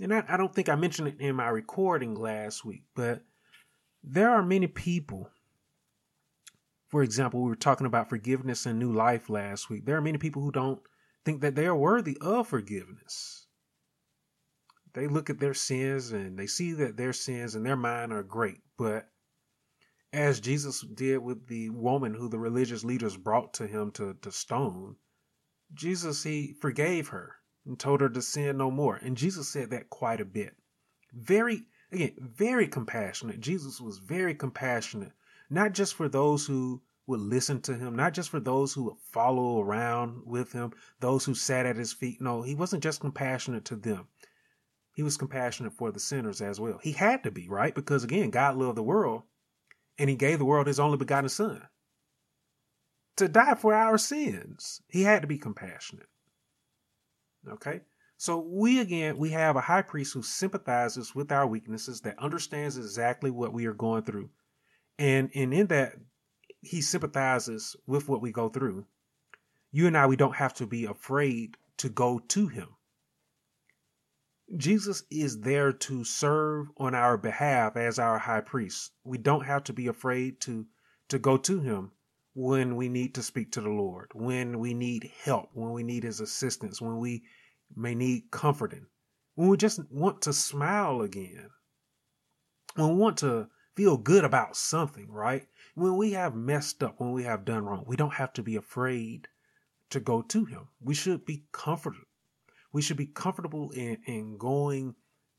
And 0.00 0.12
I, 0.12 0.24
I 0.28 0.36
don't 0.36 0.54
think 0.54 0.68
I 0.68 0.74
mentioned 0.74 1.08
it 1.08 1.20
in 1.20 1.36
my 1.36 1.48
recording 1.48 2.14
last 2.14 2.64
week, 2.64 2.84
but 2.94 3.22
there 4.04 4.30
are 4.30 4.42
many 4.42 4.66
people. 4.66 5.30
For 6.88 7.02
example, 7.02 7.42
we 7.42 7.48
were 7.48 7.56
talking 7.56 7.86
about 7.86 8.08
forgiveness 8.08 8.66
and 8.66 8.78
new 8.78 8.92
life 8.92 9.30
last 9.30 9.70
week. 9.70 9.86
There 9.86 9.96
are 9.96 10.02
many 10.02 10.18
people 10.18 10.42
who 10.42 10.52
don't 10.52 10.80
think 11.24 11.40
that 11.40 11.54
they 11.54 11.66
are 11.66 11.76
worthy 11.76 12.16
of 12.20 12.46
forgiveness. 12.46 13.45
They 14.96 15.08
look 15.08 15.28
at 15.28 15.40
their 15.40 15.52
sins 15.52 16.10
and 16.10 16.38
they 16.38 16.46
see 16.46 16.72
that 16.72 16.96
their 16.96 17.12
sins 17.12 17.54
in 17.54 17.64
their 17.64 17.76
mind 17.76 18.14
are 18.14 18.22
great, 18.22 18.62
but 18.78 19.12
as 20.10 20.40
Jesus 20.40 20.80
did 20.80 21.18
with 21.18 21.48
the 21.48 21.68
woman 21.68 22.14
who 22.14 22.30
the 22.30 22.38
religious 22.38 22.82
leaders 22.82 23.14
brought 23.18 23.52
to 23.54 23.66
him 23.66 23.90
to, 23.90 24.14
to 24.22 24.32
stone, 24.32 24.96
Jesus, 25.74 26.22
he 26.22 26.54
forgave 26.62 27.08
her 27.08 27.36
and 27.66 27.78
told 27.78 28.00
her 28.00 28.08
to 28.08 28.22
sin 28.22 28.56
no 28.56 28.70
more. 28.70 28.96
And 28.96 29.18
Jesus 29.18 29.50
said 29.50 29.68
that 29.68 29.90
quite 29.90 30.18
a 30.18 30.24
bit. 30.24 30.56
Very, 31.12 31.66
again, 31.92 32.14
very 32.18 32.66
compassionate. 32.66 33.40
Jesus 33.40 33.78
was 33.78 33.98
very 33.98 34.34
compassionate, 34.34 35.12
not 35.50 35.74
just 35.74 35.92
for 35.92 36.08
those 36.08 36.46
who 36.46 36.80
would 37.06 37.20
listen 37.20 37.60
to 37.60 37.74
him, 37.74 37.96
not 37.96 38.14
just 38.14 38.30
for 38.30 38.40
those 38.40 38.72
who 38.72 38.84
would 38.84 38.98
follow 39.12 39.62
around 39.62 40.22
with 40.24 40.52
him, 40.52 40.72
those 41.00 41.26
who 41.26 41.34
sat 41.34 41.66
at 41.66 41.76
his 41.76 41.92
feet. 41.92 42.22
No, 42.22 42.40
he 42.40 42.54
wasn't 42.54 42.82
just 42.82 43.00
compassionate 43.00 43.66
to 43.66 43.76
them. 43.76 44.08
He 44.96 45.02
was 45.02 45.18
compassionate 45.18 45.74
for 45.74 45.92
the 45.92 46.00
sinners 46.00 46.40
as 46.40 46.58
well. 46.58 46.78
He 46.82 46.92
had 46.92 47.22
to 47.24 47.30
be, 47.30 47.48
right? 47.50 47.74
Because 47.74 48.02
again, 48.02 48.30
God 48.30 48.56
loved 48.56 48.78
the 48.78 48.82
world 48.82 49.24
and 49.98 50.08
he 50.08 50.16
gave 50.16 50.38
the 50.38 50.46
world 50.46 50.66
his 50.66 50.80
only 50.80 50.96
begotten 50.96 51.28
son 51.28 51.62
to 53.18 53.28
die 53.28 53.54
for 53.56 53.74
our 53.74 53.98
sins. 53.98 54.80
He 54.88 55.02
had 55.02 55.20
to 55.20 55.28
be 55.28 55.36
compassionate. 55.36 56.08
Okay? 57.46 57.82
So 58.16 58.40
we 58.40 58.80
again, 58.80 59.18
we 59.18 59.28
have 59.32 59.56
a 59.56 59.60
high 59.60 59.82
priest 59.82 60.14
who 60.14 60.22
sympathizes 60.22 61.14
with 61.14 61.30
our 61.30 61.46
weaknesses, 61.46 62.00
that 62.00 62.18
understands 62.18 62.78
exactly 62.78 63.30
what 63.30 63.52
we 63.52 63.66
are 63.66 63.74
going 63.74 64.02
through. 64.02 64.30
And, 64.98 65.30
and 65.34 65.52
in 65.52 65.66
that, 65.66 65.92
he 66.62 66.80
sympathizes 66.80 67.76
with 67.86 68.08
what 68.08 68.22
we 68.22 68.32
go 68.32 68.48
through. 68.48 68.86
You 69.72 69.88
and 69.88 69.98
I, 69.98 70.06
we 70.06 70.16
don't 70.16 70.36
have 70.36 70.54
to 70.54 70.66
be 70.66 70.86
afraid 70.86 71.58
to 71.76 71.90
go 71.90 72.18
to 72.28 72.46
him. 72.46 72.68
Jesus 74.56 75.02
is 75.10 75.40
there 75.40 75.72
to 75.72 76.04
serve 76.04 76.70
on 76.76 76.94
our 76.94 77.16
behalf 77.16 77.76
as 77.76 77.98
our 77.98 78.16
high 78.16 78.42
priest. 78.42 78.92
We 79.02 79.18
don't 79.18 79.44
have 79.44 79.64
to 79.64 79.72
be 79.72 79.88
afraid 79.88 80.40
to 80.42 80.66
to 81.08 81.18
go 81.18 81.36
to 81.36 81.60
him 81.60 81.90
when 82.32 82.76
we 82.76 82.88
need 82.88 83.14
to 83.16 83.22
speak 83.24 83.50
to 83.52 83.60
the 83.60 83.70
Lord, 83.70 84.10
when 84.14 84.60
we 84.60 84.72
need 84.72 85.10
help, 85.24 85.50
when 85.52 85.72
we 85.72 85.82
need 85.82 86.04
his 86.04 86.20
assistance, 86.20 86.80
when 86.80 86.98
we 86.98 87.24
may 87.74 87.94
need 87.94 88.30
comforting, 88.30 88.86
when 89.34 89.48
we 89.48 89.56
just 89.56 89.80
want 89.90 90.22
to 90.22 90.32
smile 90.32 91.00
again, 91.00 91.50
when 92.76 92.90
we 92.90 92.94
want 92.94 93.18
to 93.18 93.48
feel 93.74 93.96
good 93.96 94.24
about 94.24 94.56
something, 94.56 95.10
right? 95.10 95.48
When 95.74 95.96
we 95.96 96.12
have 96.12 96.36
messed 96.36 96.82
up, 96.84 97.00
when 97.00 97.12
we 97.12 97.24
have 97.24 97.44
done 97.44 97.64
wrong, 97.64 97.84
we 97.86 97.96
don't 97.96 98.14
have 98.14 98.32
to 98.34 98.42
be 98.42 98.54
afraid 98.54 99.26
to 99.90 99.98
go 99.98 100.22
to 100.22 100.44
him. 100.44 100.68
We 100.80 100.94
should 100.94 101.24
be 101.24 101.46
comforted 101.50 102.04
we 102.72 102.82
should 102.82 102.96
be 102.96 103.06
comfortable 103.06 103.70
in, 103.70 103.98
in 104.06 104.36
going 104.36 104.94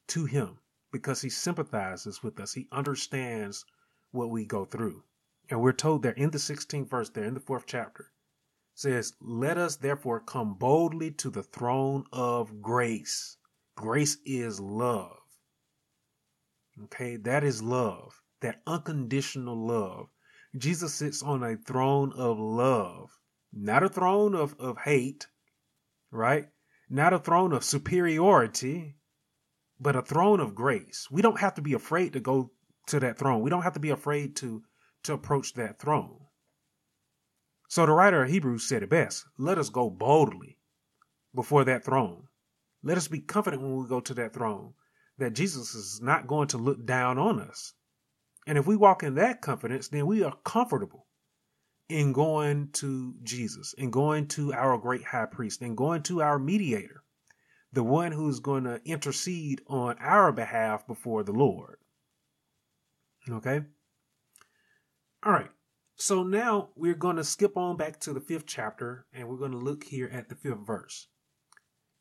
to 0.08 0.26
him 0.26 0.60
because 0.92 1.22
he 1.22 1.30
sympathizes 1.30 2.24
with 2.24 2.40
us. 2.40 2.54
He 2.54 2.68
understands 2.72 3.66
what 4.12 4.30
we 4.30 4.46
go 4.46 4.66
through. 4.66 5.04
And 5.50 5.62
we're 5.62 5.74
told 5.74 6.04
there 6.04 6.14
in 6.14 6.32
the 6.32 6.38
16th 6.38 6.90
verse, 6.90 7.10
there 7.10 7.24
in 7.24 7.34
the 7.34 7.40
fourth 7.40 7.66
chapter, 7.66 8.12
says, 8.74 9.14
Let 9.22 9.58
us 9.58 9.76
therefore 9.76 10.20
come 10.20 10.56
boldly 10.56 11.12
to 11.12 11.30
the 11.30 11.44
throne 11.44 12.06
of 12.12 12.62
grace. 12.62 13.38
Grace 13.76 14.18
is 14.26 14.60
love. 14.60 15.18
Okay, 16.84 17.18
that 17.18 17.44
is 17.44 17.62
love, 17.62 18.22
that 18.42 18.62
unconditional 18.68 19.56
love. 19.56 20.10
Jesus 20.56 20.94
sits 20.94 21.24
on 21.24 21.44
a 21.44 21.58
throne 21.58 22.14
of 22.14 22.40
love, 22.40 23.10
not 23.52 23.84
a 23.84 23.90
throne 23.90 24.36
of, 24.36 24.56
of 24.60 24.78
hate, 24.78 25.28
right? 26.12 26.50
Not 26.90 27.14
a 27.14 27.20
throne 27.20 27.54
of 27.54 27.64
superiority, 27.64 28.96
but 29.80 29.96
a 29.96 30.02
throne 30.02 30.40
of 30.40 30.56
grace. 30.56 31.08
We 31.12 31.22
don't 31.22 31.40
have 31.40 31.56
to 31.56 31.62
be 31.62 31.74
afraid 31.74 32.14
to 32.14 32.20
go 32.20 32.52
to 32.88 33.00
that 33.00 33.18
throne. 33.18 33.42
We 33.42 33.50
don't 33.50 33.64
have 33.64 33.74
to 33.74 33.80
be 33.80 33.90
afraid 33.90 34.36
to, 34.38 34.64
to 35.04 35.14
approach 35.14 35.54
that 35.54 35.80
throne. 35.80 36.20
So 37.68 37.86
the 37.86 37.92
writer 37.92 38.24
of 38.24 38.30
Hebrews 38.30 38.68
said 38.68 38.84
it 38.84 38.90
best 38.90 39.26
let 39.38 39.58
us 39.58 39.70
go 39.70 39.90
boldly 39.90 40.58
before 41.36 41.66
that 41.66 41.84
throne. 41.84 42.28
Let 42.82 42.98
us 42.98 43.08
be 43.08 43.20
confident 43.20 43.62
when 43.62 43.76
we 43.76 43.88
go 43.88 44.00
to 44.00 44.14
that 44.14 44.34
throne 44.34 44.74
that 45.18 45.34
Jesus 45.34 45.76
is 45.76 46.00
not 46.02 46.28
going 46.28 46.48
to 46.50 46.58
look 46.58 46.86
down 46.86 47.18
on 47.18 47.40
us. 47.40 47.74
And 48.46 48.58
if 48.58 48.66
we 48.66 48.78
walk 48.78 49.04
in 49.04 49.16
that 49.16 49.42
confidence, 49.42 49.90
then 49.90 50.06
we 50.06 50.24
are 50.24 50.38
comfortable 50.46 51.07
in 51.90 52.12
going 52.12 52.70
to 52.74 53.16
Jesus, 53.24 53.74
in 53.74 53.92
going 53.92 54.28
to 54.28 54.54
our 54.54 54.78
great 54.78 55.04
high 55.04 55.26
priest, 55.26 55.62
in 55.62 55.76
going 55.76 56.04
to 56.04 56.22
our 56.22 56.38
mediator, 56.38 57.04
the 57.72 57.84
one 57.84 58.12
who's 58.12 58.40
going 58.40 58.66
to 58.66 58.82
intercede 58.86 59.62
on 59.68 59.98
our 60.00 60.32
behalf 60.32 60.86
before 60.88 61.24
the 61.24 61.32
Lord. 61.32 61.78
Okay? 63.30 63.62
All 65.24 65.32
right. 65.32 65.52
So 65.96 66.24
now 66.24 66.70
we're 66.76 66.94
going 66.94 67.16
to 67.16 67.24
skip 67.24 67.58
on 67.58 67.76
back 67.76 68.00
to 68.02 68.14
the 68.14 68.20
fifth 68.22 68.46
chapter 68.46 69.06
and 69.14 69.28
we're 69.28 69.38
going 69.38 69.52
to 69.52 69.58
look 69.58 69.84
here 69.84 70.10
at 70.12 70.30
the 70.30 70.36
fifth 70.36 70.66
verse. 70.66 71.08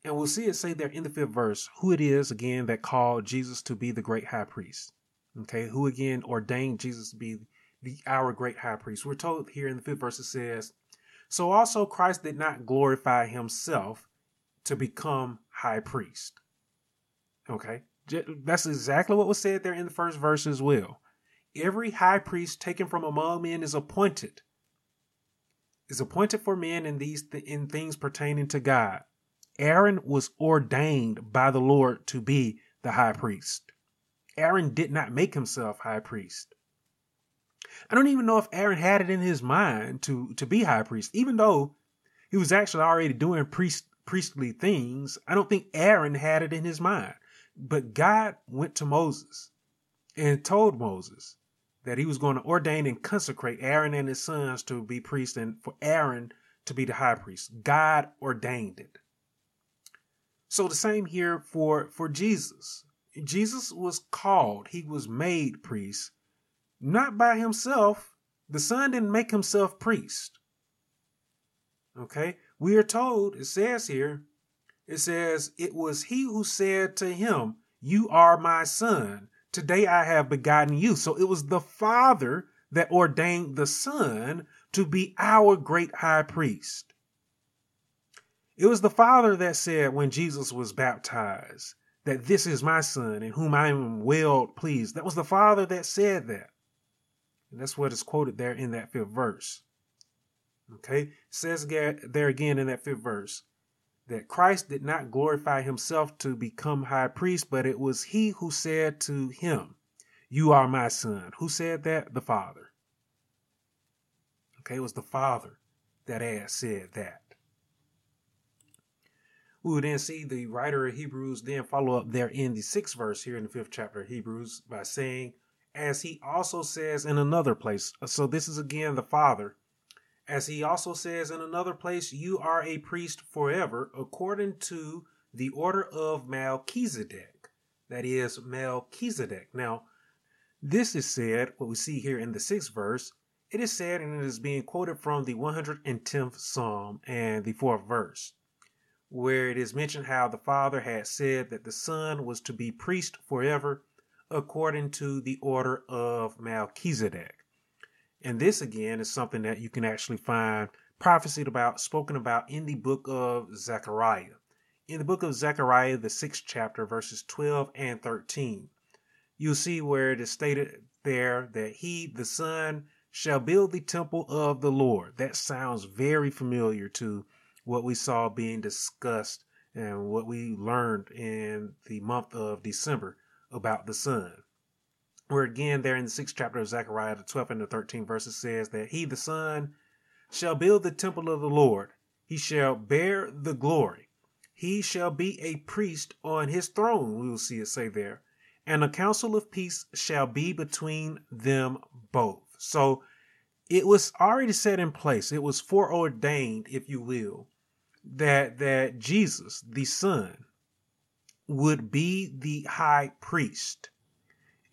And 0.03 0.15
we'll 0.15 0.27
see 0.27 0.45
it 0.45 0.55
say 0.55 0.73
there 0.73 0.87
in 0.87 1.03
the 1.03 1.09
fifth 1.09 1.31
verse 1.31 1.67
who 1.79 1.91
it 1.91 1.99
is 1.99 2.29
again 2.29 2.67
that 2.67 2.81
called 2.81 3.25
Jesus 3.25 3.61
to 3.63 3.75
be 3.75 3.91
the 3.91 4.01
great 4.01 4.25
high 4.25 4.45
priest. 4.45 4.93
Okay, 5.41 5.67
who 5.67 5.87
again 5.87 6.23
ordained 6.23 6.79
Jesus 6.79 7.11
to 7.11 7.17
be 7.17 7.37
the 7.81 7.97
our 8.05 8.33
great 8.33 8.57
high 8.57 8.75
priest. 8.75 9.05
We're 9.05 9.15
told 9.15 9.49
here 9.49 9.67
in 9.67 9.77
the 9.77 9.81
fifth 9.81 9.99
verse 9.99 10.19
it 10.19 10.23
says, 10.23 10.73
So 11.29 11.51
also 11.51 11.85
Christ 11.85 12.23
did 12.23 12.37
not 12.37 12.65
glorify 12.65 13.27
himself 13.27 14.07
to 14.65 14.75
become 14.75 15.39
high 15.49 15.79
priest. 15.79 16.33
Okay. 17.49 17.83
That's 18.43 18.65
exactly 18.65 19.15
what 19.15 19.27
was 19.27 19.37
said 19.37 19.63
there 19.63 19.73
in 19.73 19.85
the 19.85 19.91
first 19.91 20.17
verse 20.17 20.47
as 20.47 20.61
well. 20.61 21.01
Every 21.55 21.91
high 21.91 22.19
priest 22.19 22.61
taken 22.61 22.87
from 22.87 23.03
among 23.03 23.41
men 23.41 23.63
is 23.63 23.73
appointed. 23.73 24.41
Is 25.89 26.01
appointed 26.01 26.41
for 26.41 26.55
men 26.55 26.85
in 26.85 26.97
these 26.97 27.23
th- 27.23 27.43
in 27.43 27.67
things 27.67 27.95
pertaining 27.95 28.47
to 28.49 28.59
God. 28.59 29.03
Aaron 29.57 29.99
was 30.03 30.31
ordained 30.39 31.31
by 31.31 31.49
the 31.49 31.61
Lord 31.61 32.05
to 32.07 32.21
be 32.21 32.59
the 32.83 32.91
high 32.91 33.13
priest. 33.13 33.71
Aaron 34.37 34.73
did 34.73 34.91
not 34.91 35.11
make 35.11 35.33
himself 35.33 35.79
high 35.79 35.99
priest. 35.99 36.53
I 37.89 37.95
don't 37.95 38.07
even 38.07 38.25
know 38.25 38.37
if 38.37 38.47
Aaron 38.51 38.77
had 38.77 39.01
it 39.01 39.09
in 39.09 39.21
his 39.21 39.41
mind 39.41 40.01
to 40.03 40.33
to 40.35 40.45
be 40.45 40.63
high 40.63 40.83
priest, 40.83 41.15
even 41.15 41.37
though 41.37 41.75
he 42.29 42.37
was 42.37 42.51
actually 42.51 42.83
already 42.83 43.13
doing 43.13 43.45
priest 43.45 43.85
priestly 44.05 44.51
things. 44.51 45.17
I 45.27 45.35
don't 45.35 45.49
think 45.49 45.67
Aaron 45.73 46.15
had 46.15 46.43
it 46.43 46.53
in 46.53 46.63
his 46.63 46.81
mind. 46.81 47.13
But 47.55 47.93
God 47.93 48.35
went 48.47 48.75
to 48.75 48.85
Moses 48.85 49.51
and 50.15 50.43
told 50.43 50.79
Moses 50.79 51.35
that 51.83 51.97
he 51.97 52.05
was 52.05 52.17
going 52.17 52.35
to 52.35 52.43
ordain 52.43 52.85
and 52.85 53.01
consecrate 53.01 53.59
Aaron 53.61 53.93
and 53.93 54.07
his 54.07 54.21
sons 54.21 54.63
to 54.63 54.83
be 54.83 54.99
priests 54.99 55.37
and 55.37 55.61
for 55.61 55.75
Aaron 55.81 56.31
to 56.65 56.73
be 56.73 56.85
the 56.85 56.93
high 56.93 57.15
priest. 57.15 57.51
God 57.63 58.09
ordained 58.21 58.79
it. 58.79 58.99
So 60.49 60.67
the 60.67 60.75
same 60.75 61.05
here 61.05 61.39
for 61.39 61.89
for 61.89 62.09
Jesus. 62.09 62.83
Jesus 63.23 63.71
was 63.71 64.01
called, 64.11 64.67
he 64.67 64.83
was 64.83 65.09
made 65.09 65.63
priest 65.63 66.11
not 66.79 67.17
by 67.17 67.37
himself. 67.37 68.13
The 68.49 68.59
Son 68.59 68.91
didn't 68.91 69.11
make 69.11 69.31
himself 69.31 69.79
priest. 69.79 70.39
Okay? 71.99 72.37
We 72.59 72.75
are 72.75 72.83
told, 72.83 73.35
it 73.35 73.45
says 73.45 73.87
here, 73.87 74.23
it 74.87 74.99
says, 74.99 75.51
It 75.57 75.75
was 75.75 76.03
he 76.03 76.23
who 76.23 76.43
said 76.43 76.95
to 76.97 77.13
him, 77.13 77.57
You 77.81 78.07
are 78.09 78.37
my 78.37 78.63
son. 78.63 79.29
Today 79.51 79.85
I 79.87 80.03
have 80.05 80.29
begotten 80.29 80.77
you. 80.77 80.95
So 80.95 81.15
it 81.15 81.27
was 81.27 81.47
the 81.47 81.59
Father 81.59 82.45
that 82.71 82.91
ordained 82.91 83.55
the 83.55 83.67
Son 83.67 84.45
to 84.73 84.85
be 84.85 85.15
our 85.17 85.55
great 85.55 85.93
high 85.95 86.23
priest. 86.23 86.93
It 88.57 88.65
was 88.65 88.81
the 88.81 88.89
Father 88.89 89.35
that 89.35 89.55
said 89.55 89.93
when 89.93 90.09
Jesus 90.09 90.51
was 90.51 90.73
baptized 90.73 91.75
that 92.05 92.25
this 92.25 92.47
is 92.47 92.63
my 92.63 92.81
Son 92.81 93.21
in 93.23 93.31
whom 93.31 93.53
I 93.53 93.67
am 93.67 94.03
well 94.03 94.47
pleased. 94.47 94.95
That 94.95 95.05
was 95.05 95.15
the 95.15 95.23
Father 95.23 95.65
that 95.67 95.85
said 95.85 96.27
that. 96.27 96.49
And 97.51 97.59
that's 97.61 97.77
what 97.77 97.93
is 97.93 98.03
quoted 98.03 98.37
there 98.37 98.51
in 98.51 98.71
that 98.71 98.91
fifth 98.91 99.09
verse. 99.09 99.61
Okay, 100.75 101.01
it 101.03 101.11
says 101.29 101.65
there 101.65 102.27
again 102.27 102.59
in 102.59 102.67
that 102.67 102.83
fifth 102.83 102.99
verse 102.99 103.43
that 104.07 104.27
Christ 104.27 104.69
did 104.69 104.83
not 104.83 105.11
glorify 105.11 105.61
himself 105.61 106.17
to 106.19 106.35
become 106.35 106.83
high 106.83 107.07
priest, 107.07 107.49
but 107.49 107.65
it 107.65 107.79
was 107.79 108.03
he 108.03 108.29
who 108.29 108.51
said 108.51 108.99
to 109.01 109.29
him, 109.29 109.75
You 110.29 110.51
are 110.51 110.67
my 110.67 110.87
son. 110.87 111.31
Who 111.39 111.49
said 111.49 111.83
that? 111.83 112.13
The 112.13 112.21
Father. 112.21 112.71
Okay, 114.59 114.75
it 114.75 114.81
was 114.81 114.93
the 114.93 115.01
Father 115.01 115.59
that 116.05 116.21
had 116.21 116.49
said 116.49 116.89
that. 116.93 117.21
We 119.63 119.73
would 119.73 119.83
then 119.83 119.99
see 119.99 120.23
the 120.23 120.45
writer 120.45 120.87
of 120.87 120.95
Hebrews 120.95 121.41
then 121.41 121.63
follow 121.63 121.97
up 121.97 122.11
there 122.11 122.29
in 122.29 122.53
the 122.53 122.61
sixth 122.61 122.95
verse 122.95 123.23
here 123.23 123.35
in 123.35 123.43
the 123.43 123.49
fifth 123.49 123.71
chapter 123.71 124.01
of 124.01 124.07
Hebrews 124.07 124.61
by 124.69 124.83
saying, 124.83 125.33
as 125.77 126.01
he 126.01 126.19
also 126.25 126.63
says 126.63 127.05
in 127.05 127.19
another 127.19 127.53
place. 127.53 127.93
Uh, 128.01 128.07
so 128.07 128.25
this 128.25 128.47
is 128.47 128.57
again 128.57 128.95
the 128.95 129.03
Father. 129.03 129.55
As 130.27 130.47
he 130.47 130.63
also 130.63 130.93
says 130.93 131.29
in 131.29 131.39
another 131.39 131.73
place, 131.73 132.11
you 132.11 132.39
are 132.39 132.63
a 132.63 132.79
priest 132.79 133.21
forever 133.21 133.91
according 133.97 134.57
to 134.61 135.05
the 135.33 135.49
order 135.49 135.83
of 135.83 136.27
Melchizedek. 136.27 137.49
That 137.89 138.05
is 138.05 138.41
Melchizedek. 138.41 139.49
Now, 139.53 139.83
this 140.61 140.95
is 140.95 141.05
said, 141.05 141.53
what 141.57 141.69
we 141.69 141.75
see 141.75 141.99
here 141.99 142.17
in 142.17 142.31
the 142.31 142.39
sixth 142.39 142.73
verse, 142.73 143.13
it 143.51 143.61
is 143.61 143.71
said 143.71 144.01
and 144.01 144.21
it 144.21 144.25
is 144.25 144.39
being 144.39 144.63
quoted 144.63 144.99
from 144.99 145.23
the 145.23 145.35
110th 145.35 146.39
Psalm 146.39 146.99
and 147.05 147.45
the 147.45 147.53
fourth 147.53 147.87
verse, 147.87 148.33
where 149.09 149.47
it 149.49 149.57
is 149.57 149.75
mentioned 149.75 150.07
how 150.07 150.27
the 150.27 150.39
Father 150.39 150.81
had 150.81 151.07
said 151.07 151.51
that 151.51 151.63
the 151.63 151.71
Son 151.71 152.25
was 152.25 152.41
to 152.41 152.51
be 152.51 152.71
priest 152.71 153.15
forever 153.29 153.83
according 154.29 154.91
to 154.91 155.21
the 155.21 155.37
order 155.41 155.83
of 155.87 156.39
Melchizedek. 156.39 157.35
And 158.21 158.39
this 158.39 158.61
again 158.61 158.99
is 158.99 159.11
something 159.11 159.43
that 159.43 159.59
you 159.59 159.69
can 159.69 159.85
actually 159.85 160.17
find 160.17 160.69
prophesied 160.99 161.47
about, 161.47 161.79
spoken 161.79 162.15
about 162.15 162.49
in 162.49 162.65
the 162.65 162.75
book 162.75 163.05
of 163.07 163.55
Zechariah. 163.55 164.35
In 164.87 164.99
the 164.99 165.05
book 165.05 165.23
of 165.23 165.35
Zechariah, 165.35 165.97
the 165.97 166.09
sixth 166.09 166.43
chapter, 166.45 166.85
verses 166.85 167.23
12 167.27 167.71
and 167.75 168.01
13, 168.01 168.69
you'll 169.37 169.55
see 169.55 169.81
where 169.81 170.11
it 170.11 170.19
is 170.19 170.31
stated 170.31 170.81
there 171.03 171.49
that 171.53 171.73
he, 171.73 172.07
the 172.07 172.25
Son, 172.25 172.85
shall 173.11 173.39
build 173.39 173.71
the 173.71 173.81
temple 173.81 174.25
of 174.29 174.61
the 174.61 174.71
Lord. 174.71 175.17
That 175.17 175.35
sounds 175.35 175.85
very 175.85 176.31
familiar 176.31 176.89
to 176.89 177.25
what 177.63 177.83
we 177.83 177.95
saw 177.95 178.29
being 178.29 178.61
discussed 178.61 179.43
and 179.75 180.09
what 180.09 180.25
we 180.25 180.55
learned 180.55 181.11
in 181.11 181.73
the 181.85 181.99
month 181.99 182.33
of 182.33 182.63
December 182.63 183.17
about 183.51 183.87
the 183.87 183.93
Son. 183.93 184.33
Where 185.29 185.43
again, 185.43 185.81
there 185.81 185.95
in 185.95 186.05
the 186.05 186.09
sixth 186.09 186.35
chapter 186.37 186.59
of 186.59 186.67
Zechariah, 186.67 187.15
the 187.15 187.23
12th 187.23 187.49
and 187.49 187.61
the 187.61 187.67
13th 187.67 188.07
verses 188.07 188.35
says 188.37 188.69
that 188.69 188.89
he, 188.89 189.05
the 189.05 189.17
Son, 189.17 189.73
shall 190.31 190.55
build 190.55 190.83
the 190.83 190.91
temple 190.91 191.29
of 191.29 191.41
the 191.41 191.49
Lord. 191.49 191.91
He 192.25 192.37
shall 192.37 192.75
bear 192.75 193.29
the 193.31 193.53
glory. 193.53 194.09
He 194.53 194.81
shall 194.81 195.11
be 195.11 195.39
a 195.41 195.57
priest 195.57 196.15
on 196.23 196.47
his 196.47 196.67
throne, 196.69 197.19
we 197.19 197.29
will 197.29 197.37
see 197.37 197.59
it 197.59 197.67
say 197.67 197.89
there. 197.89 198.21
And 198.65 198.83
a 198.83 198.89
council 198.89 199.35
of 199.35 199.51
peace 199.51 199.85
shall 199.93 200.27
be 200.27 200.51
between 200.51 201.19
them 201.31 201.77
both. 202.11 202.43
So 202.57 203.03
it 203.69 203.85
was 203.85 204.11
already 204.19 204.53
set 204.53 204.79
in 204.79 204.91
place. 204.91 205.31
It 205.31 205.43
was 205.43 205.61
foreordained, 205.61 206.67
if 206.69 206.89
you 206.89 207.01
will, 207.01 207.47
that 208.03 208.57
that 208.57 208.99
Jesus, 208.99 209.63
the 209.67 209.85
Son, 209.85 210.45
would 211.47 211.91
be 211.91 212.33
the 212.37 212.63
high 212.63 213.11
priest. 213.21 213.89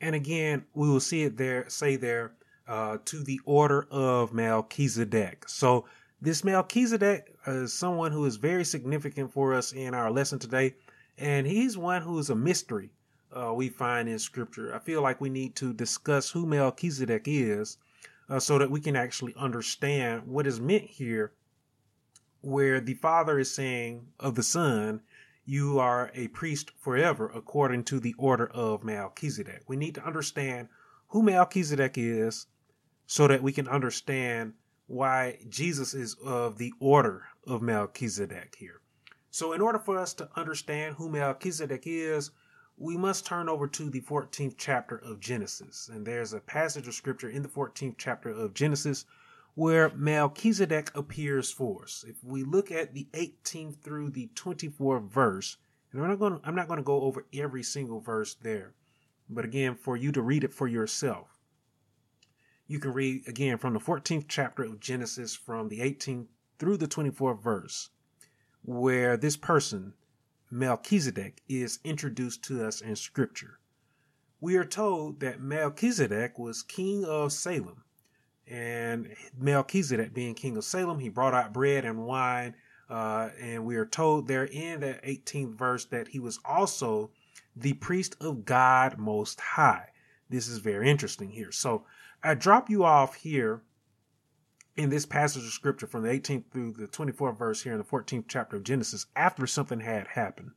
And 0.01 0.15
again, 0.15 0.65
we 0.75 0.89
will 0.89 1.01
see 1.01 1.23
it 1.23 1.37
there, 1.37 1.69
say 1.69 1.97
there, 1.97 2.33
uh, 2.67 2.99
to 3.05 3.23
the 3.23 3.41
order 3.45 3.87
of 3.91 4.33
Melchizedek. 4.33 5.49
So 5.49 5.87
this 6.21 6.43
Melchizedek 6.45 7.35
is 7.47 7.73
someone 7.73 8.13
who 8.13 8.25
is 8.25 8.37
very 8.37 8.65
significant 8.65 9.33
for 9.33 9.55
us 9.55 9.73
in 9.73 9.95
our 9.95 10.11
lesson 10.11 10.39
today. 10.39 10.75
And 11.19 11.47
he's 11.47 11.77
one 11.77 12.03
who 12.03 12.19
is 12.19 12.31
a 12.31 12.35
mystery 12.35 12.91
uh, 13.35 13.53
we 13.53 13.69
find 13.69 14.09
in 14.09 14.19
scripture. 14.19 14.75
I 14.75 14.79
feel 14.79 15.03
like 15.03 15.21
we 15.21 15.31
need 15.31 15.57
to 15.57 15.73
discuss 15.73 16.31
who 16.31 16.47
Melchizedek 16.47 17.25
is 17.27 17.79
uh, 18.29 18.39
so 18.39 18.59
that 18.59 18.71
we 18.71 18.81
can 18.81 18.97
actually 18.97 19.35
understand 19.37 20.27
what 20.27 20.47
is 20.47 20.61
meant 20.61 20.85
here, 20.85 21.33
where 22.41 22.81
the 22.81 22.95
Father 22.95 23.39
is 23.39 23.55
saying 23.55 24.07
of 24.21 24.35
the 24.35 24.43
Son, 24.43 25.01
you 25.45 25.79
are 25.79 26.11
a 26.15 26.29
priest 26.29 26.71
forever 26.79 27.31
according 27.35 27.85
to 27.85 28.01
the 28.01 28.15
order 28.17 28.47
of 28.47 28.85
Melchizedek. 28.85 29.63
We 29.67 29.77
need 29.77 29.95
to 29.97 30.05
understand 30.05 30.69
who 31.09 31.23
Melchizedek 31.23 31.97
is 31.97 32.47
so 33.07 33.29
that 33.29 33.43
we 33.43 33.53
can 33.53 33.69
understand 33.69 34.55
why 34.87 35.39
Jesus 35.49 35.95
is 35.95 36.15
of 36.25 36.59
the 36.59 36.73
order 36.81 37.25
of 37.47 37.63
Melchizedek 37.63 38.57
here. 38.59 38.81
So, 39.31 39.53
in 39.53 39.61
order 39.61 39.79
for 39.79 39.99
us 39.99 40.15
to 40.15 40.29
understand 40.37 40.97
who 40.97 41.09
Melchizedek 41.11 41.83
is, 41.87 42.31
we 42.77 42.97
must 42.97 43.27
turn 43.27 43.49
over 43.49 43.67
to 43.69 43.91
the 43.91 44.01
14th 44.01 44.55
chapter 44.57 44.97
of 44.97 45.21
Genesis. 45.21 45.89
And 45.93 46.07
there's 46.07 46.33
a 46.33 46.41
passage 46.41 46.89
of 46.89 46.95
scripture 46.95 47.29
in 47.29 47.43
the 47.43 47.49
14th 47.49 47.97
chapter 47.99 48.31
of 48.31 48.55
Genesis 48.55 49.05
where 49.55 49.91
Melchizedek 49.91 50.91
appears 50.97 51.51
for 51.51 51.85
us. 51.85 52.05
If 52.09 52.23
we 52.25 52.43
look 52.43 52.73
at 52.73 52.93
the 52.93 53.07
18th 53.13 53.81
through 53.83 54.11
the 54.11 54.29
24th 54.35 55.09
verse, 55.09 55.57
and 55.93 56.03
I'm 56.03 56.09
not 56.09 56.19
going 56.19 56.41
to, 56.41 56.47
I'm 56.47 56.57
not 56.57 56.67
going 56.67 56.79
to 56.79 56.85
go 56.85 57.03
over 57.03 57.25
every 57.33 57.63
single 57.63 58.01
verse 58.01 58.35
there, 58.35 58.75
but 59.31 59.45
again, 59.45 59.77
for 59.77 59.97
you 59.97 60.11
to 60.13 60.23
read 60.23 60.43
it 60.43 60.53
for 60.53 60.67
yourself, 60.67 61.39
you 62.67 62.81
can 62.81 62.93
read 62.93 63.29
again 63.29 63.59
from 63.59 63.75
the 63.75 63.81
14th 63.81 64.25
chapter 64.27 64.65
of 64.65 64.81
Genesis 64.81 65.37
from 65.37 65.69
the 65.69 65.79
18th 65.79 66.27
through 66.59 66.79
the 66.79 66.89
24th 66.89 67.43
verse, 67.43 67.91
where 68.63 69.17
this 69.17 69.37
person, 69.37 69.95
Melchizedek, 70.51 71.43
is 71.49 71.79
introduced 71.85 72.43
to 72.45 72.67
us 72.67 72.81
in 72.81 72.97
scripture. 72.97 73.61
We 74.41 74.57
are 74.57 74.65
told 74.65 75.21
that 75.21 75.41
Melchizedek 75.41 76.39
was 76.39 76.63
king 76.63 77.05
of 77.05 77.33
Salem 77.33 77.84
and 78.47 79.15
Melchizedek 79.39 80.13
being 80.13 80.35
king 80.35 80.57
of 80.57 80.65
Salem, 80.65 80.99
he 80.99 81.09
brought 81.09 81.35
out 81.35 81.53
bread 81.53 81.85
and 81.85 82.05
wine. 82.05 82.55
Uh, 82.91 83.31
and 83.41 83.65
we 83.65 83.77
are 83.77 83.87
told 83.87 84.29
there 84.29 84.45
in 84.45 84.81
that 84.81 85.03
18th 85.05 85.55
verse 85.55 85.85
that 85.87 86.09
he 86.09 86.19
was 86.19 86.39
also 86.45 87.11
the 87.57 87.73
priest 87.75 88.17
of 88.21 88.45
God 88.45 88.99
Most 88.99 89.41
High. 89.41 89.89
This 90.29 90.49
is 90.49 90.59
very 90.59 90.91
interesting 90.91 91.31
here. 91.31 91.53
So 91.53 91.85
I 92.23 92.35
drop 92.35 92.69
you 92.69 92.85
off 92.85 93.15
here 93.15 93.63
in 94.77 94.91
this 94.91 95.07
passage 95.07 95.45
of 95.45 95.51
scripture 95.51 95.87
from 95.87 96.03
the 96.03 96.09
18th 96.09 96.45
through 96.51 96.73
the 96.73 96.89
24th 96.89 97.39
verse 97.39 97.63
here 97.63 97.73
in 97.73 97.79
the 97.79 97.85
14th 97.85 98.25
chapter 98.29 98.57
of 98.57 98.65
Genesis 98.65 99.07
after 99.15 99.47
something 99.47 99.81
had 99.81 100.09
happened. 100.09 100.51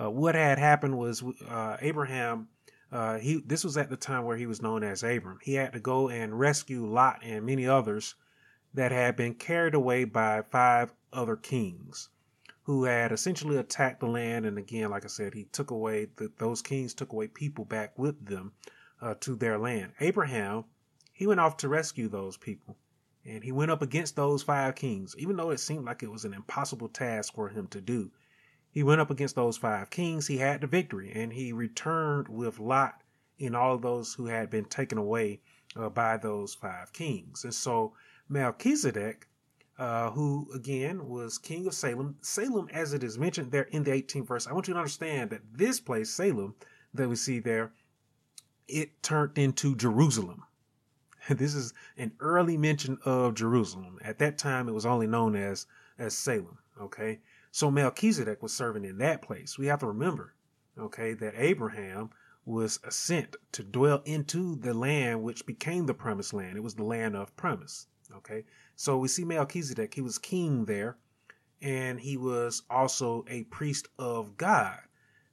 Uh, 0.00 0.10
what 0.10 0.34
had 0.34 0.58
happened 0.58 0.96
was 0.96 1.22
uh, 1.48 1.76
Abraham 1.80 2.48
uh, 2.92 3.18
he 3.18 3.40
this 3.46 3.64
was 3.64 3.76
at 3.76 3.88
the 3.88 3.96
time 3.96 4.24
where 4.24 4.36
he 4.36 4.46
was 4.46 4.62
known 4.62 4.82
as 4.82 5.02
Abram. 5.02 5.38
He 5.42 5.54
had 5.54 5.72
to 5.74 5.80
go 5.80 6.08
and 6.08 6.38
rescue 6.38 6.86
Lot 6.86 7.20
and 7.22 7.46
many 7.46 7.66
others 7.66 8.14
that 8.74 8.92
had 8.92 9.16
been 9.16 9.34
carried 9.34 9.74
away 9.74 10.04
by 10.04 10.42
five 10.50 10.92
other 11.12 11.36
kings 11.36 12.08
who 12.64 12.84
had 12.84 13.12
essentially 13.12 13.56
attacked 13.56 14.00
the 14.00 14.06
land. 14.06 14.46
And 14.46 14.58
again, 14.58 14.90
like 14.90 15.04
I 15.04 15.08
said, 15.08 15.34
he 15.34 15.44
took 15.44 15.70
away 15.70 16.08
the, 16.16 16.30
those 16.38 16.62
kings 16.62 16.94
took 16.94 17.12
away 17.12 17.28
people 17.28 17.64
back 17.64 17.98
with 17.98 18.24
them 18.24 18.52
uh, 19.00 19.14
to 19.20 19.34
their 19.34 19.58
land. 19.58 19.92
Abraham, 20.00 20.64
he 21.12 21.26
went 21.26 21.40
off 21.40 21.56
to 21.58 21.68
rescue 21.68 22.08
those 22.08 22.36
people. 22.36 22.76
And 23.24 23.44
he 23.44 23.52
went 23.52 23.70
up 23.70 23.82
against 23.82 24.16
those 24.16 24.42
five 24.42 24.74
kings, 24.74 25.14
even 25.18 25.36
though 25.36 25.50
it 25.50 25.60
seemed 25.60 25.84
like 25.84 26.02
it 26.02 26.10
was 26.10 26.24
an 26.24 26.32
impossible 26.32 26.88
task 26.88 27.34
for 27.34 27.48
him 27.48 27.66
to 27.68 27.80
do. 27.80 28.10
He 28.72 28.82
went 28.82 29.00
up 29.00 29.10
against 29.10 29.34
those 29.34 29.56
five 29.56 29.90
kings. 29.90 30.28
He 30.28 30.38
had 30.38 30.60
the 30.60 30.66
victory, 30.66 31.10
and 31.12 31.32
he 31.32 31.52
returned 31.52 32.28
with 32.28 32.60
Lot 32.60 33.02
and 33.40 33.56
all 33.56 33.78
those 33.78 34.14
who 34.14 34.26
had 34.26 34.50
been 34.50 34.66
taken 34.66 34.98
away 34.98 35.40
uh, 35.76 35.88
by 35.88 36.16
those 36.16 36.54
five 36.54 36.92
kings. 36.92 37.44
And 37.44 37.54
so 37.54 37.94
Melchizedek, 38.28 39.26
uh, 39.78 40.10
who 40.10 40.50
again 40.54 41.08
was 41.08 41.38
king 41.38 41.66
of 41.66 41.74
Salem, 41.74 42.16
Salem, 42.20 42.68
as 42.72 42.92
it 42.92 43.02
is 43.02 43.18
mentioned 43.18 43.50
there 43.50 43.64
in 43.64 43.82
the 43.82 43.90
18th 43.90 44.26
verse, 44.26 44.46
I 44.46 44.52
want 44.52 44.68
you 44.68 44.74
to 44.74 44.80
understand 44.80 45.30
that 45.30 45.42
this 45.52 45.80
place, 45.80 46.10
Salem, 46.10 46.54
that 46.94 47.08
we 47.08 47.16
see 47.16 47.38
there, 47.40 47.72
it 48.68 49.02
turned 49.02 49.36
into 49.36 49.74
Jerusalem. 49.74 50.44
This 51.28 51.54
is 51.54 51.74
an 51.98 52.12
early 52.20 52.56
mention 52.56 52.98
of 53.04 53.34
Jerusalem. 53.34 53.98
At 54.02 54.18
that 54.18 54.38
time, 54.38 54.68
it 54.68 54.74
was 54.74 54.86
only 54.86 55.06
known 55.06 55.36
as 55.36 55.66
as 55.98 56.16
Salem. 56.16 56.58
Okay, 56.80 57.20
so 57.50 57.70
Melchizedek 57.70 58.42
was 58.42 58.52
serving 58.52 58.84
in 58.84 58.98
that 58.98 59.22
place. 59.22 59.58
We 59.58 59.66
have 59.66 59.80
to 59.80 59.86
remember, 59.86 60.34
okay, 60.78 61.14
that 61.14 61.34
Abraham 61.36 62.10
was 62.44 62.80
sent 62.88 63.36
to 63.52 63.62
dwell 63.62 64.02
into 64.04 64.56
the 64.56 64.74
land 64.74 65.22
which 65.22 65.46
became 65.46 65.86
the 65.86 65.94
promised 65.94 66.32
land. 66.32 66.56
It 66.56 66.62
was 66.62 66.74
the 66.74 66.84
land 66.84 67.16
of 67.16 67.36
promise. 67.36 67.86
Okay. 68.16 68.44
So 68.76 68.98
we 68.98 69.08
see 69.08 69.24
Melchizedek, 69.24 69.94
he 69.94 70.00
was 70.00 70.18
king 70.18 70.64
there, 70.64 70.96
and 71.62 72.00
he 72.00 72.16
was 72.16 72.62
also 72.70 73.24
a 73.28 73.44
priest 73.44 73.88
of 73.98 74.36
God. 74.36 74.80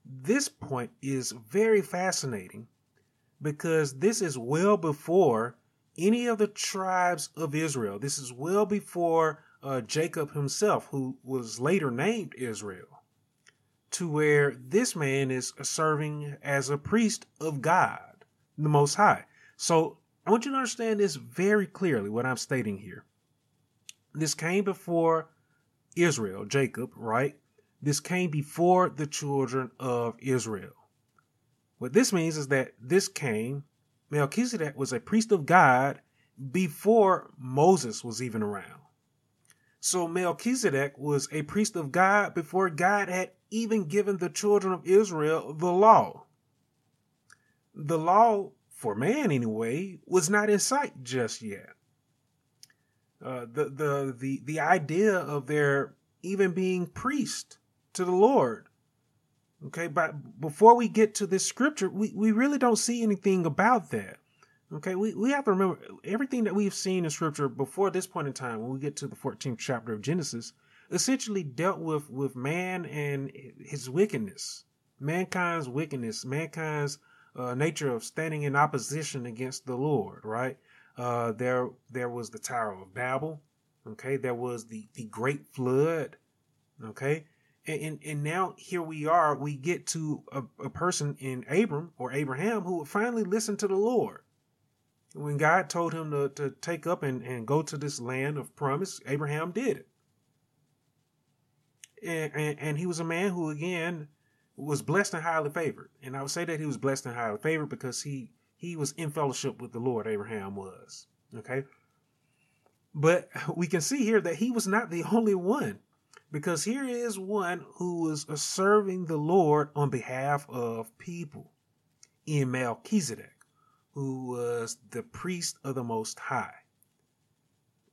This 0.06 0.48
point 0.48 0.92
is 1.02 1.32
very 1.32 1.82
fascinating 1.82 2.68
because 3.42 4.00
this 4.00 4.22
is 4.22 4.38
well 4.38 4.78
before 4.78 5.58
any 5.98 6.28
of 6.28 6.38
the 6.38 6.48
tribes 6.48 7.30
of 7.36 7.56
Israel. 7.56 8.00
This 8.00 8.18
is 8.18 8.32
well 8.32 8.66
before 8.66 9.44
uh, 9.64 9.82
Jacob 9.82 10.34
himself, 10.34 10.88
who 10.92 11.18
was 11.24 11.60
later 11.60 11.92
named 11.92 12.34
Israel, 12.38 13.02
to 13.92 14.10
where 14.10 14.56
this 14.58 14.96
man 14.96 15.32
is 15.32 15.54
serving 15.62 16.36
as 16.44 16.70
a 16.70 16.78
priest 16.78 17.26
of 17.40 17.62
God, 17.62 18.26
the 18.58 18.70
Most 18.70 18.96
High. 18.96 19.26
So 19.56 19.98
I 20.26 20.32
want 20.32 20.46
you 20.46 20.52
to 20.52 20.58
understand 20.58 21.00
this 21.00 21.16
very 21.16 21.68
clearly, 21.68 22.10
what 22.10 22.26
I'm 22.26 22.38
stating 22.38 22.78
here. 22.78 23.06
This 24.14 24.34
came 24.34 24.64
before 24.64 25.30
Israel, 25.96 26.46
Jacob, 26.46 26.92
right? 26.96 27.36
This 27.82 28.00
came 28.00 28.30
before 28.30 28.90
the 28.90 29.08
children 29.08 29.72
of 29.80 30.16
Israel. 30.20 30.74
What 31.78 31.94
this 31.94 32.12
means 32.12 32.38
is 32.38 32.48
that 32.48 32.74
this 32.82 33.08
came, 33.08 33.64
Melchizedek 34.10 34.78
was 34.78 34.94
a 34.94 35.00
priest 35.00 35.32
of 35.32 35.46
God 35.46 36.02
before 36.52 37.32
Moses 37.38 38.04
was 38.04 38.22
even 38.22 38.42
around. 38.42 38.82
So 39.80 40.08
Melchizedek 40.08 40.98
was 40.98 41.28
a 41.32 41.44
priest 41.44 41.76
of 41.76 41.92
God 41.92 42.34
before 42.34 42.70
God 42.70 43.10
had 43.10 43.32
even 43.50 43.86
given 43.86 44.18
the 44.18 44.30
children 44.30 44.74
of 44.74 44.86
Israel 44.86 45.54
the 45.54 45.72
law. 45.72 46.26
The 47.74 47.98
law, 47.98 48.52
for 48.70 48.96
man 48.96 49.32
anyway, 49.32 50.00
was 50.06 50.30
not 50.30 50.50
in 50.50 50.60
sight 50.60 51.04
just 51.04 51.42
yet. 51.42 51.70
Uh, 53.24 53.46
the, 53.52 53.66
the 53.66 54.16
the 54.18 54.42
the 54.46 54.60
idea 54.60 55.16
of 55.16 55.48
there 55.48 55.96
even 56.22 56.52
being 56.52 56.88
priest 56.88 57.58
to 57.94 58.06
the 58.06 58.12
Lord. 58.12 58.68
Okay, 59.68 59.88
but 59.88 60.40
before 60.40 60.76
we 60.76 60.88
get 60.88 61.16
to 61.16 61.26
this 61.26 61.46
scripture, 61.46 61.90
we, 61.90 62.14
we 62.16 62.32
really 62.32 62.60
don't 62.60 62.76
see 62.76 63.02
anything 63.02 63.46
about 63.46 63.90
that. 63.90 64.18
Okay, 64.74 64.96
we, 64.96 65.14
we 65.14 65.32
have 65.32 65.46
to 65.46 65.52
remember 65.52 65.80
everything 66.04 66.44
that 66.44 66.56
we've 66.56 66.74
seen 66.74 67.06
in 67.06 67.10
scripture 67.10 67.48
before 67.48 67.90
this 67.90 68.06
point 68.06 68.28
in 68.28 68.34
time, 68.34 68.62
when 68.62 68.72
we 68.72 68.80
get 68.80 68.98
to 68.98 69.08
the 69.08 69.16
14th 69.16 69.58
chapter 69.58 69.94
of 69.94 70.02
Genesis, 70.02 70.52
essentially 70.92 71.44
dealt 71.44 71.80
with, 71.80 72.10
with 72.10 72.36
man 72.36 72.86
and 72.86 73.32
his 73.60 73.90
wickedness, 73.90 74.66
mankind's 75.00 75.70
wickedness, 75.70 76.26
mankind's 76.26 77.00
uh, 77.38 77.56
nature 77.56 77.94
of 77.94 78.04
standing 78.04 78.44
in 78.44 78.58
opposition 78.58 79.26
against 79.26 79.66
the 79.66 79.76
Lord, 79.76 80.22
right? 80.26 80.58
Uh, 80.98 81.32
there, 81.32 81.70
there 81.90 82.10
was 82.10 82.30
the 82.30 82.40
Tower 82.40 82.74
of 82.74 82.94
Babel. 82.94 83.42
Okay, 83.88 84.18
there 84.18 84.34
was 84.34 84.66
the 84.66 84.88
the 84.96 85.06
Great 85.06 85.48
Flood. 85.48 86.18
Okay, 86.84 87.24
and 87.66 87.82
and, 87.82 88.00
and 88.06 88.24
now 88.24 88.54
here 88.58 88.82
we 88.82 89.06
are. 89.06 89.36
We 89.36 89.56
get 89.56 89.88
to 89.88 90.24
a, 90.32 90.44
a 90.66 90.70
person 90.70 91.16
in 91.20 91.46
Abram 91.48 91.92
or 91.98 92.12
Abraham 92.12 92.64
who 92.64 92.84
finally 92.84 93.24
listen 93.24 93.56
to 93.58 93.68
the 93.68 93.76
Lord. 93.76 94.22
When 95.18 95.38
God 95.38 95.70
told 95.70 95.94
him 95.94 96.12
to, 96.12 96.30
to 96.30 96.52
take 96.62 96.86
up 96.88 97.04
and, 97.04 97.24
and 97.24 97.48
go 97.48 97.62
to 97.62 97.78
this 97.78 98.00
land 98.00 98.38
of 98.38 98.56
promise, 98.56 99.00
Abraham 99.08 99.52
did 99.52 99.78
it. 99.78 99.88
And, 102.06 102.32
and, 102.36 102.60
and 102.60 102.78
he 102.78 102.86
was 102.86 103.00
a 103.00 103.04
man 103.04 103.32
who, 103.32 103.50
again, 103.50 104.08
was 104.56 104.82
blessed 104.82 105.14
and 105.14 105.24
highly 105.24 105.50
favored. 105.50 105.90
And 106.04 106.16
I 106.16 106.22
would 106.22 106.32
say 106.32 106.46
that 106.46 106.60
he 106.60 106.66
was 106.66 106.78
blessed 106.78 107.06
and 107.06 107.16
highly 107.16 107.38
favored 107.38 107.70
because 107.70 108.04
he 108.04 108.32
he 108.58 108.76
was 108.76 108.92
in 108.94 109.12
fellowship 109.12 109.62
with 109.62 109.72
the 109.72 109.80
Lord, 109.80 110.08
Abraham 110.08 110.56
was. 110.56 111.06
Okay. 111.36 111.64
But 112.94 113.30
we 113.56 113.68
can 113.68 113.82
see 113.82 114.04
here 114.04 114.20
that 114.22 114.36
he 114.36 114.50
was 114.50 114.68
not 114.68 114.90
the 114.90 115.04
only 115.12 115.36
one, 115.36 115.80
because 116.32 116.64
here 116.64 116.84
is 116.84 117.20
one 117.20 117.64
who 117.76 118.02
was 118.02 118.26
serving 118.42 119.06
the 119.06 119.18
Lord 119.18 119.70
on 119.76 119.90
behalf 119.90 120.50
of 120.50 120.98
people 120.98 121.52
in 122.26 122.52
Melchizedek, 122.52 123.37
who 123.98 124.28
was 124.28 124.78
the 124.92 125.02
priest 125.02 125.58
of 125.64 125.76
the 125.76 125.84
Most 125.84 126.20
High. 126.20 126.54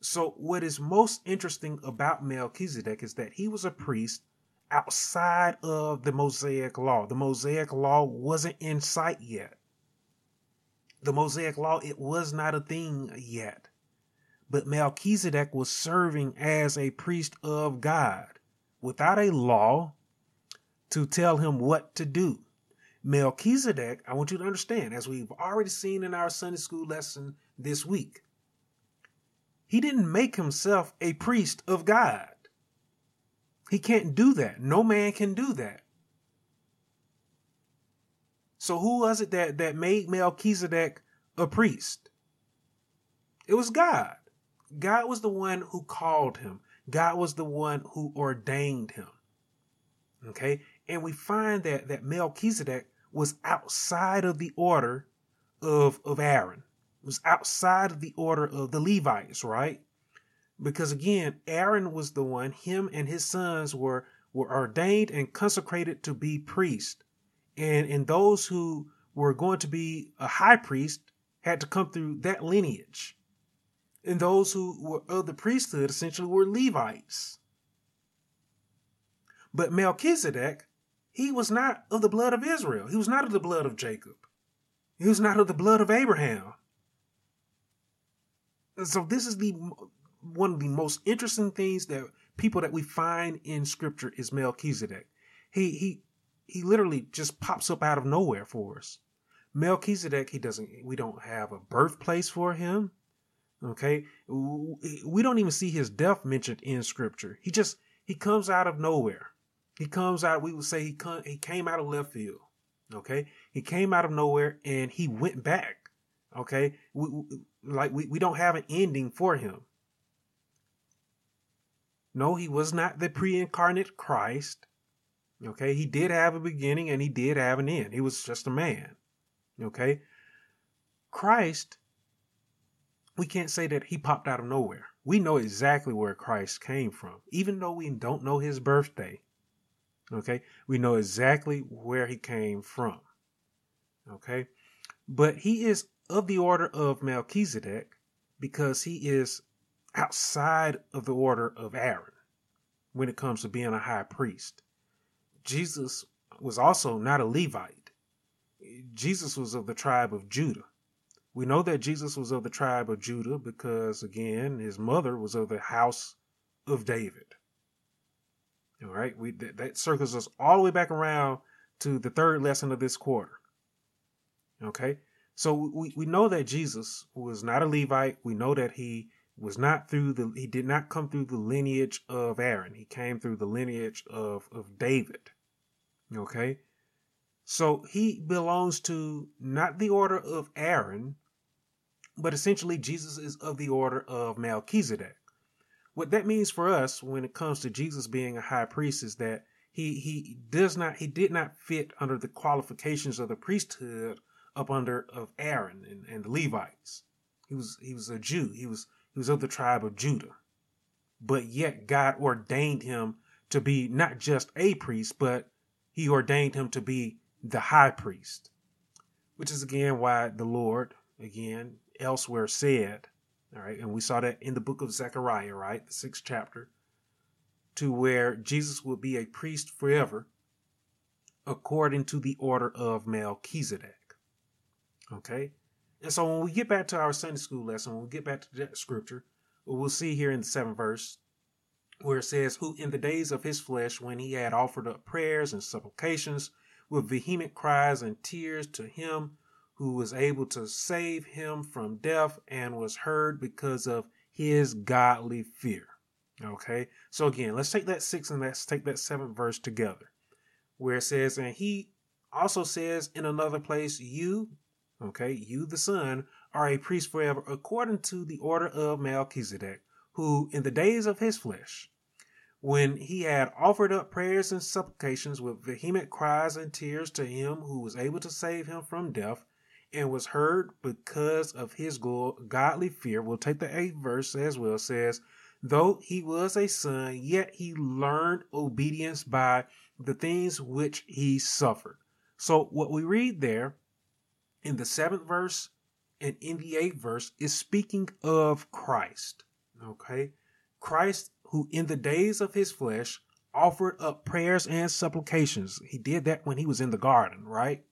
So, 0.01 0.35
what 0.37 0.62
is 0.62 0.79
most 0.79 1.23
interesting 1.25 1.81
about 1.83 2.25
Melchizedek 2.25 3.03
is 3.03 3.14
that 3.14 3.33
he 3.33 3.49
was 3.49 3.64
a 3.64 3.71
priest 3.71 4.23
outside 4.71 5.57
of 5.62 6.03
the 6.03 6.12
Mosaic 6.12 6.77
law. 6.77 7.07
The 7.07 7.14
Mosaic 7.14 7.73
law 7.73 8.05
wasn't 8.05 8.57
in 8.61 8.81
sight 8.81 9.21
yet 9.21 9.55
the 11.05 11.12
Mosaic 11.12 11.59
law, 11.59 11.79
it 11.81 11.99
was 11.99 12.33
not 12.33 12.55
a 12.55 12.61
thing 12.61 13.12
yet. 13.17 13.69
But 14.51 14.67
Melchizedek 14.67 15.55
was 15.55 15.71
serving 15.71 16.35
as 16.38 16.77
a 16.77 16.90
priest 16.90 17.37
of 17.43 17.81
God 17.81 18.38
without 18.81 19.19
a 19.19 19.31
law 19.31 19.95
to 20.90 21.07
tell 21.07 21.38
him 21.38 21.59
what 21.59 21.95
to 21.97 22.05
do. 22.05 22.43
Melchizedek, 23.05 24.03
I 24.09 24.14
want 24.14 24.31
you 24.31 24.38
to 24.38 24.45
understand, 24.45 24.95
as 24.95 25.07
we've 25.07 25.31
already 25.33 25.69
seen 25.69 26.03
in 26.05 26.14
our 26.14 26.31
Sunday 26.31 26.57
school 26.57 26.87
lesson 26.87 27.37
this 27.59 27.85
week, 27.85 28.23
he 29.67 29.81
didn't 29.81 30.11
make 30.11 30.37
himself 30.37 30.95
a 31.03 31.12
priest 31.12 31.62
of 31.69 31.85
God. 31.85 32.29
He 33.71 33.79
can't 33.79 34.14
do 34.14 34.33
that. 34.35 34.61
No 34.61 34.83
man 34.83 35.12
can 35.12 35.35
do 35.35 35.53
that. 35.53 35.83
So 38.57 38.79
who 38.79 39.01
was 39.01 39.21
it 39.21 39.31
that, 39.33 39.59
that 39.59 39.77
made 39.77 40.09
Melchizedek 40.09 41.03
a 41.37 41.47
priest? 41.47 42.09
It 43.47 43.55
was 43.55 43.69
God. 43.69 44.17
God 44.79 45.09
was 45.09 45.21
the 45.21 45.29
one 45.29 45.61
who 45.61 45.83
called 45.83 46.38
him. 46.38 46.61
God 46.88 47.19
was 47.19 47.35
the 47.35 47.45
one 47.45 47.83
who 47.93 48.14
ordained 48.17 48.93
him. 48.93 49.09
Okay? 50.27 50.62
And 50.88 51.03
we 51.03 51.12
find 51.12 51.62
that, 51.64 51.88
that 51.88 52.03
Melchizedek 52.03 52.87
was 53.14 53.37
outside 53.44 54.24
of 54.24 54.38
the 54.38 54.53
order 54.57 55.07
of, 55.62 56.00
of 56.05 56.20
Aaron. 56.20 56.62
Was 57.03 57.20
outside 57.24 57.90
of 57.90 58.00
the 58.00 58.14
order 58.16 58.44
of 58.44 58.70
the 58.70 58.81
Levites, 58.81 59.44
right? 59.44 59.81
Because 60.62 60.92
again, 60.92 61.40
Aaron 61.46 61.92
was 61.92 62.12
the 62.12 62.24
one, 62.24 62.53
him 62.53 62.88
and 62.92 63.09
his 63.09 63.24
sons 63.24 63.74
were, 63.74 64.07
were 64.33 64.50
ordained 64.50 65.11
and 65.11 65.33
consecrated 65.33 66.03
to 66.03 66.14
be 66.14 66.38
priests 66.38 67.03
and 67.57 67.88
and 67.88 68.07
those 68.07 68.46
who 68.46 68.90
were 69.14 69.35
going 69.35 69.59
to 69.61 69.68
be 69.68 70.11
a 70.18 70.27
high 70.27 70.57
priest 70.57 71.00
had 71.42 71.61
to 71.61 71.66
come 71.66 71.90
through 71.90 72.18
that 72.20 72.42
lineage. 72.42 73.16
And 74.05 74.18
those 74.18 74.53
who 74.53 74.77
were 74.81 75.03
of 75.09 75.27
the 75.27 75.35
priesthood 75.35 75.90
essentially 75.90 76.27
were 76.29 76.46
Levites. 76.46 77.38
But 79.53 79.72
Melchizedek, 79.72 80.66
he 81.14 81.33
was 81.33 81.50
not 81.50 81.85
of 81.90 82.03
the 82.03 82.09
blood 82.11 82.35
of 82.35 82.44
Israel. 82.44 82.88
He 82.88 82.96
was 82.96 83.09
not 83.09 83.24
of 83.24 83.33
the 83.33 83.40
blood 83.40 83.64
of 83.64 83.77
Jacob. 83.77 84.16
He 84.98 85.09
was 85.09 85.20
not 85.20 85.40
of 85.40 85.46
the 85.46 85.55
blood 85.55 85.81
of 85.81 85.90
Abraham. 85.90 86.53
And 88.77 88.87
so 88.87 89.07
this 89.09 89.27
is 89.27 89.38
the 89.38 89.53
one 90.20 90.53
of 90.53 90.61
the 90.61 90.68
most 90.68 91.00
interesting 91.07 91.50
things 91.50 91.87
that 91.87 92.05
people 92.37 92.61
that 92.61 92.72
we 92.72 92.83
find 92.83 93.40
in 93.44 93.64
scripture 93.64 94.12
is 94.16 94.33
Melchizedek. 94.33 95.07
He 95.50 95.70
he 95.70 96.03
he 96.46 96.62
literally 96.62 97.07
just 97.11 97.40
pops 97.40 97.70
up 97.70 97.83
out 97.83 97.98
of 97.98 98.05
nowhere 98.05 98.44
for 98.44 98.79
us. 98.79 98.98
Melchizedek, 99.55 100.31
he 100.31 100.38
doesn't, 100.38 100.68
we 100.85 100.96
don't 100.96 101.22
have 101.22 101.53
a 101.53 101.61
birthplace 101.61 102.29
for 102.29 102.53
him. 102.53 102.90
Okay. 103.64 104.05
We 104.29 105.22
don't 105.22 105.38
even 105.38 105.53
see 105.53 105.70
his 105.70 105.88
death 105.88 106.24
mentioned 106.24 106.61
in 106.62 106.83
scripture. 106.83 107.38
He 107.40 107.50
just, 107.50 107.77
he 108.05 108.14
comes 108.14 108.50
out 108.50 108.66
of 108.66 108.81
nowhere. 108.81 109.29
He 109.79 109.87
comes 109.87 110.25
out, 110.25 110.43
we 110.43 110.53
would 110.53 110.65
say 110.65 110.83
he, 110.83 110.93
come, 110.93 111.23
he 111.25 111.37
came 111.37 111.67
out 111.67 111.81
of 111.81 111.87
left 111.87 112.13
field. 112.13 112.39
Okay. 112.95 113.27
He 113.53 113.63
came 113.63 113.93
out 113.93 114.05
of 114.05 114.11
nowhere 114.11 114.59
and 114.65 114.91
he 114.91 115.09
went 115.09 115.43
back. 115.43 115.77
Okay. 116.37 116.75
We, 116.93 117.09
like 117.65 117.93
we, 117.93 118.07
we 118.07 118.19
don't 118.19 118.37
have 118.37 118.57
an 118.57 118.65
ending 118.69 119.11
for 119.11 119.37
him. 119.37 119.63
No, 122.15 122.37
he 122.37 122.49
was 122.49 122.73
not 122.73 123.01
the 123.01 123.09
pre 123.09 123.41
incarnate 123.41 123.97
Christ. 123.97 124.67
Okay, 125.45 125.75
he 125.75 125.85
did 125.85 126.11
have 126.11 126.35
a 126.35 126.41
beginning 126.41 126.89
and 126.89 127.03
he 127.03 127.09
did 127.09 127.37
have 127.37 127.59
an 127.59 127.69
end. 127.69 127.93
He 127.93 128.01
was 128.01 128.23
just 128.23 128.47
a 128.47 128.51
man. 128.51 128.97
Okay, 129.61 130.01
Christ, 131.11 131.77
we 133.16 133.27
can't 133.27 133.51
say 133.51 133.66
that 133.66 133.85
he 133.85 133.99
popped 133.99 134.29
out 134.29 134.41
of 134.41 134.47
nowhere. 134.47 134.87
We 135.05 135.18
know 135.18 135.37
exactly 135.37 135.93
where 135.93 136.14
Christ 136.14 136.62
came 136.62 136.91
from, 136.91 137.20
even 137.31 137.59
though 137.59 137.72
we 137.72 137.91
don't 137.91 138.25
know 138.25 138.39
his 138.39 138.61
birthday. 138.61 139.20
Okay, 140.12 140.42
we 140.66 140.78
know 140.78 140.96
exactly 140.96 141.61
where 141.61 142.07
he 142.07 142.16
came 142.16 142.62
from. 142.62 143.00
Okay, 144.11 144.46
but 145.09 145.36
he 145.36 145.64
is 145.64 145.86
of 146.11 146.26
the 146.26 146.38
order 146.38 146.66
of 146.68 147.02
Melchizedek 147.02 147.96
because 148.38 148.82
he 148.82 149.09
is 149.09 149.40
outside 149.94 150.78
of 150.92 151.07
the 151.07 151.14
order 151.14 151.52
of 151.57 151.74
Aaron 151.74 152.12
when 152.92 153.09
it 153.09 153.16
comes 153.16 153.42
to 153.42 153.48
being 153.48 153.72
a 153.72 153.78
high 153.78 154.02
priest. 154.02 154.62
Jesus 155.42 156.05
was 156.40 156.59
also 156.59 156.98
not 156.98 157.20
a 157.20 157.24
Levite. 157.24 157.90
Jesus 158.94 159.36
was 159.36 159.55
of 159.55 159.66
the 159.66 159.74
tribe 159.74 160.12
of 160.12 160.28
Judah. 160.28 160.64
We 161.34 161.46
know 161.46 161.62
that 161.62 161.78
Jesus 161.78 162.16
was 162.16 162.30
of 162.30 162.44
the 162.44 162.50
tribe 162.50 162.88
of 162.90 163.00
Judah 163.00 163.38
because, 163.38 164.02
again, 164.02 164.59
his 164.59 164.78
mother 164.78 165.18
was 165.18 165.34
of 165.34 165.48
the 165.48 165.59
house 165.59 166.14
of 166.66 166.84
David. 166.84 167.34
All 168.85 168.91
right, 168.91 169.16
we 169.16 169.30
that, 169.32 169.57
that 169.57 169.78
circles 169.78 170.14
us 170.14 170.28
all 170.39 170.59
the 170.59 170.62
way 170.64 170.70
back 170.70 170.91
around 170.91 171.39
to 171.80 171.99
the 171.99 172.11
third 172.11 172.43
lesson 172.43 172.70
of 172.72 172.80
this 172.80 172.97
quarter. 172.97 173.32
Okay, 174.62 174.99
So 175.35 175.70
we, 175.74 175.93
we 175.97 176.07
know 176.07 176.28
that 176.28 176.45
Jesus 176.45 177.07
was 177.14 177.43
not 177.43 177.62
a 177.62 177.66
Levite. 177.66 178.18
We 178.22 178.35
know 178.35 178.55
that 178.55 178.72
he 178.72 179.09
was 179.37 179.59
not 179.59 179.91
through 179.91 180.12
the 180.12 180.32
he 180.37 180.47
did 180.47 180.66
not 180.66 180.89
come 180.89 181.09
through 181.09 181.26
the 181.26 181.37
lineage 181.37 182.03
of 182.09 182.39
Aaron. 182.39 182.74
He 182.74 182.85
came 182.85 183.18
through 183.18 183.37
the 183.37 183.47
lineage 183.47 184.05
of, 184.09 184.49
of 184.53 184.78
David. 184.78 185.30
Okay? 186.16 186.59
So 187.45 187.85
he 187.91 188.20
belongs 188.20 188.80
to 188.80 189.28
not 189.41 189.78
the 189.78 189.91
order 189.91 190.18
of 190.18 190.51
Aaron, 190.57 191.16
but 192.16 192.32
essentially 192.32 192.78
Jesus 192.78 193.18
is 193.18 193.37
of 193.37 193.57
the 193.57 193.68
order 193.68 194.05
of 194.09 194.39
Melchizedek. 194.39 195.16
What 195.95 196.11
that 196.11 196.26
means 196.26 196.51
for 196.51 196.68
us 196.68 197.03
when 197.03 197.24
it 197.24 197.34
comes 197.34 197.61
to 197.61 197.70
Jesus 197.70 198.09
being 198.09 198.36
a 198.36 198.40
high 198.40 198.64
priest 198.64 199.03
is 199.05 199.14
that 199.16 199.45
he 199.70 199.95
he 200.01 200.38
does 200.51 200.76
not 200.76 200.97
he 200.97 201.07
did 201.07 201.30
not 201.30 201.57
fit 201.57 201.92
under 202.01 202.18
the 202.18 202.28
qualifications 202.28 203.18
of 203.18 203.28
the 203.28 203.36
priesthood 203.36 204.20
up 204.57 204.70
under 204.70 205.07
of 205.12 205.28
Aaron 205.38 205.84
and, 205.88 206.05
and 206.07 206.24
the 206.24 206.30
Levites. 206.30 207.05
He 207.49 207.55
was 207.55 207.78
he 207.80 207.95
was 207.95 208.11
a 208.11 208.18
Jew. 208.18 208.51
He 208.53 208.66
was 208.66 208.86
he 209.12 209.18
was 209.20 209.28
of 209.28 209.40
the 209.40 209.49
tribe 209.49 209.84
of 209.84 209.97
Judah. 209.97 210.36
But 211.20 211.45
yet 211.45 211.86
God 211.86 212.16
ordained 212.20 212.82
him 212.82 213.16
to 213.51 213.61
be 213.61 213.86
not 213.88 214.18
just 214.18 214.51
a 214.57 214.74
priest, 214.74 215.18
but 215.18 215.49
he 215.92 216.09
ordained 216.09 216.57
him 216.57 216.68
to 216.70 216.80
be 216.80 217.18
the 217.42 217.61
high 217.61 217.90
priest. 217.90 218.51
Which 219.36 219.51
is 219.51 219.62
again 219.62 219.99
why 219.99 220.28
the 220.28 220.45
Lord, 220.45 220.95
again, 221.20 221.76
elsewhere 222.01 222.49
said, 222.49 223.09
all 223.55 223.62
right, 223.62 223.78
and 223.78 223.92
we 223.92 224.00
saw 224.00 224.20
that 224.20 224.42
in 224.42 224.55
the 224.55 224.61
book 224.61 224.82
of 224.82 224.92
Zechariah, 224.92 225.55
right, 225.55 225.86
the 225.86 225.92
sixth 225.92 226.22
chapter, 226.24 226.68
to 227.76 227.92
where 227.92 228.34
Jesus 228.34 228.84
will 228.84 228.96
be 228.96 229.16
a 229.16 229.26
priest 229.26 229.70
forever 229.70 230.26
according 231.46 232.05
to 232.07 232.18
the 232.18 232.36
order 232.38 232.72
of 232.74 233.07
Melchizedek. 233.07 234.14
Okay? 235.12 235.52
And 236.02 236.12
so 236.12 236.26
when 236.26 236.44
we 236.44 236.52
get 236.52 236.68
back 236.68 236.88
to 236.88 236.98
our 236.98 237.12
Sunday 237.12 237.36
school 237.36 237.64
lesson, 237.64 237.94
when 237.94 238.05
we 238.05 238.09
get 238.09 238.24
back 238.24 238.40
to 238.42 238.57
that 238.57 238.76
scripture, 238.76 239.24
we'll 239.66 239.88
see 239.88 240.14
here 240.14 240.30
in 240.30 240.40
the 240.40 240.46
seventh 240.46 240.76
verse 240.76 241.18
where 242.02 242.18
it 242.18 242.24
says, 242.24 242.57
Who 242.57 242.74
in 242.78 242.90
the 242.90 242.98
days 242.98 243.32
of 243.32 243.42
his 243.42 243.61
flesh, 243.61 244.00
when 244.00 244.18
he 244.18 244.32
had 244.32 244.52
offered 244.52 244.88
up 244.88 245.05
prayers 245.05 245.52
and 245.52 245.62
supplications 245.62 246.50
with 246.90 247.09
vehement 247.09 247.55
cries 247.55 248.02
and 248.02 248.22
tears 248.22 248.66
to 248.68 248.86
him 248.86 249.38
who 249.75 249.93
was 249.95 250.12
able 250.12 250.47
to 250.47 250.66
save 250.66 251.25
him 251.25 251.62
from 251.62 251.97
death 251.97 252.39
and 252.49 252.77
was 252.77 252.97
heard 252.97 253.41
because 253.41 253.87
of 253.87 254.07
his 254.33 254.75
godly 254.75 255.43
fear. 255.43 255.87
Okay, 256.43 256.89
so 257.11 257.27
again, 257.27 257.55
let's 257.55 257.70
take 257.70 257.87
that 257.87 258.03
sixth 258.03 258.31
and 258.31 258.41
let's 258.41 258.66
take 258.66 258.85
that 258.85 258.99
seventh 258.99 259.37
verse 259.37 259.59
together, 259.59 260.11
where 260.79 260.97
it 260.97 261.03
says, 261.03 261.39
And 261.39 261.55
he 261.55 261.91
also 262.33 262.64
says 262.64 263.11
in 263.14 263.25
another 263.25 263.61
place, 263.61 264.01
You, 264.01 264.49
Okay, 265.03 265.33
you, 265.33 265.66
the 265.66 265.77
Son, 265.77 266.25
are 266.53 266.68
a 266.68 266.79
priest 266.79 267.11
forever 267.11 267.43
according 267.49 267.99
to 267.99 268.25
the 268.25 268.39
order 268.39 268.68
of 268.68 269.01
Melchizedek, 269.01 269.83
who, 270.12 270.49
in 270.53 270.62
the 270.62 270.70
days 270.70 271.07
of 271.07 271.18
his 271.18 271.37
flesh, 271.37 271.91
when 272.61 272.97
he 272.97 273.22
had 273.22 273.53
offered 273.59 273.93
up 273.93 274.11
prayers 274.11 274.53
and 274.53 274.62
supplications 274.62 275.41
with 275.41 275.64
vehement 275.64 276.11
cries 276.11 276.57
and 276.57 276.72
tears 276.72 277.11
to 277.11 277.27
him 277.27 277.57
who 277.57 277.81
was 277.81 277.97
able 277.97 278.20
to 278.20 278.31
save 278.31 278.66
him 278.66 278.83
from 278.83 279.12
death, 279.12 279.45
and 279.95 280.11
was 280.11 280.26
heard 280.26 280.70
because 280.82 281.53
of 281.53 281.72
his 281.72 281.99
godly 281.99 282.88
fear. 282.88 283.22
We'll 283.22 283.38
take 283.38 283.59
the 283.59 283.78
eighth 283.78 283.97
verse 283.97 284.34
as 284.34 284.59
well. 284.59 284.78
Says, 284.78 285.20
though 285.62 285.99
he 286.03 286.22
was 286.22 286.57
a 286.57 286.66
son, 286.66 287.18
yet 287.22 287.51
he 287.55 287.74
learned 287.74 288.45
obedience 288.53 289.24
by 289.24 289.64
the 289.99 290.14
things 290.14 290.61
which 290.61 291.05
he 291.07 291.38
suffered. 291.38 291.99
So 292.36 292.64
what 292.64 292.90
we 292.90 293.03
read 293.03 293.40
there 293.40 293.76
in 294.62 294.76
the 294.76 294.84
seventh 294.84 295.26
verse 295.26 295.70
and 296.20 296.36
in 296.40 296.59
the 296.59 296.76
eighth 296.76 296.97
verse 296.97 297.32
is 297.38 297.55
speaking 297.55 298.09
of 298.22 298.70
Christ. 298.70 299.45
Okay? 299.86 300.32
Christ, 300.80 301.30
who 301.45 301.68
in 301.70 301.86
the 301.86 301.97
days 301.97 302.40
of 302.40 302.55
his 302.55 302.72
flesh 302.72 303.20
offered 303.55 303.97
up 304.01 304.24
prayers 304.24 304.66
and 304.66 304.90
supplications. 304.90 305.80
He 305.86 305.99
did 305.99 306.24
that 306.24 306.45
when 306.45 306.59
he 306.59 306.66
was 306.66 306.80
in 306.80 306.90
the 306.90 306.99
garden, 306.99 307.45
right? 307.45 307.84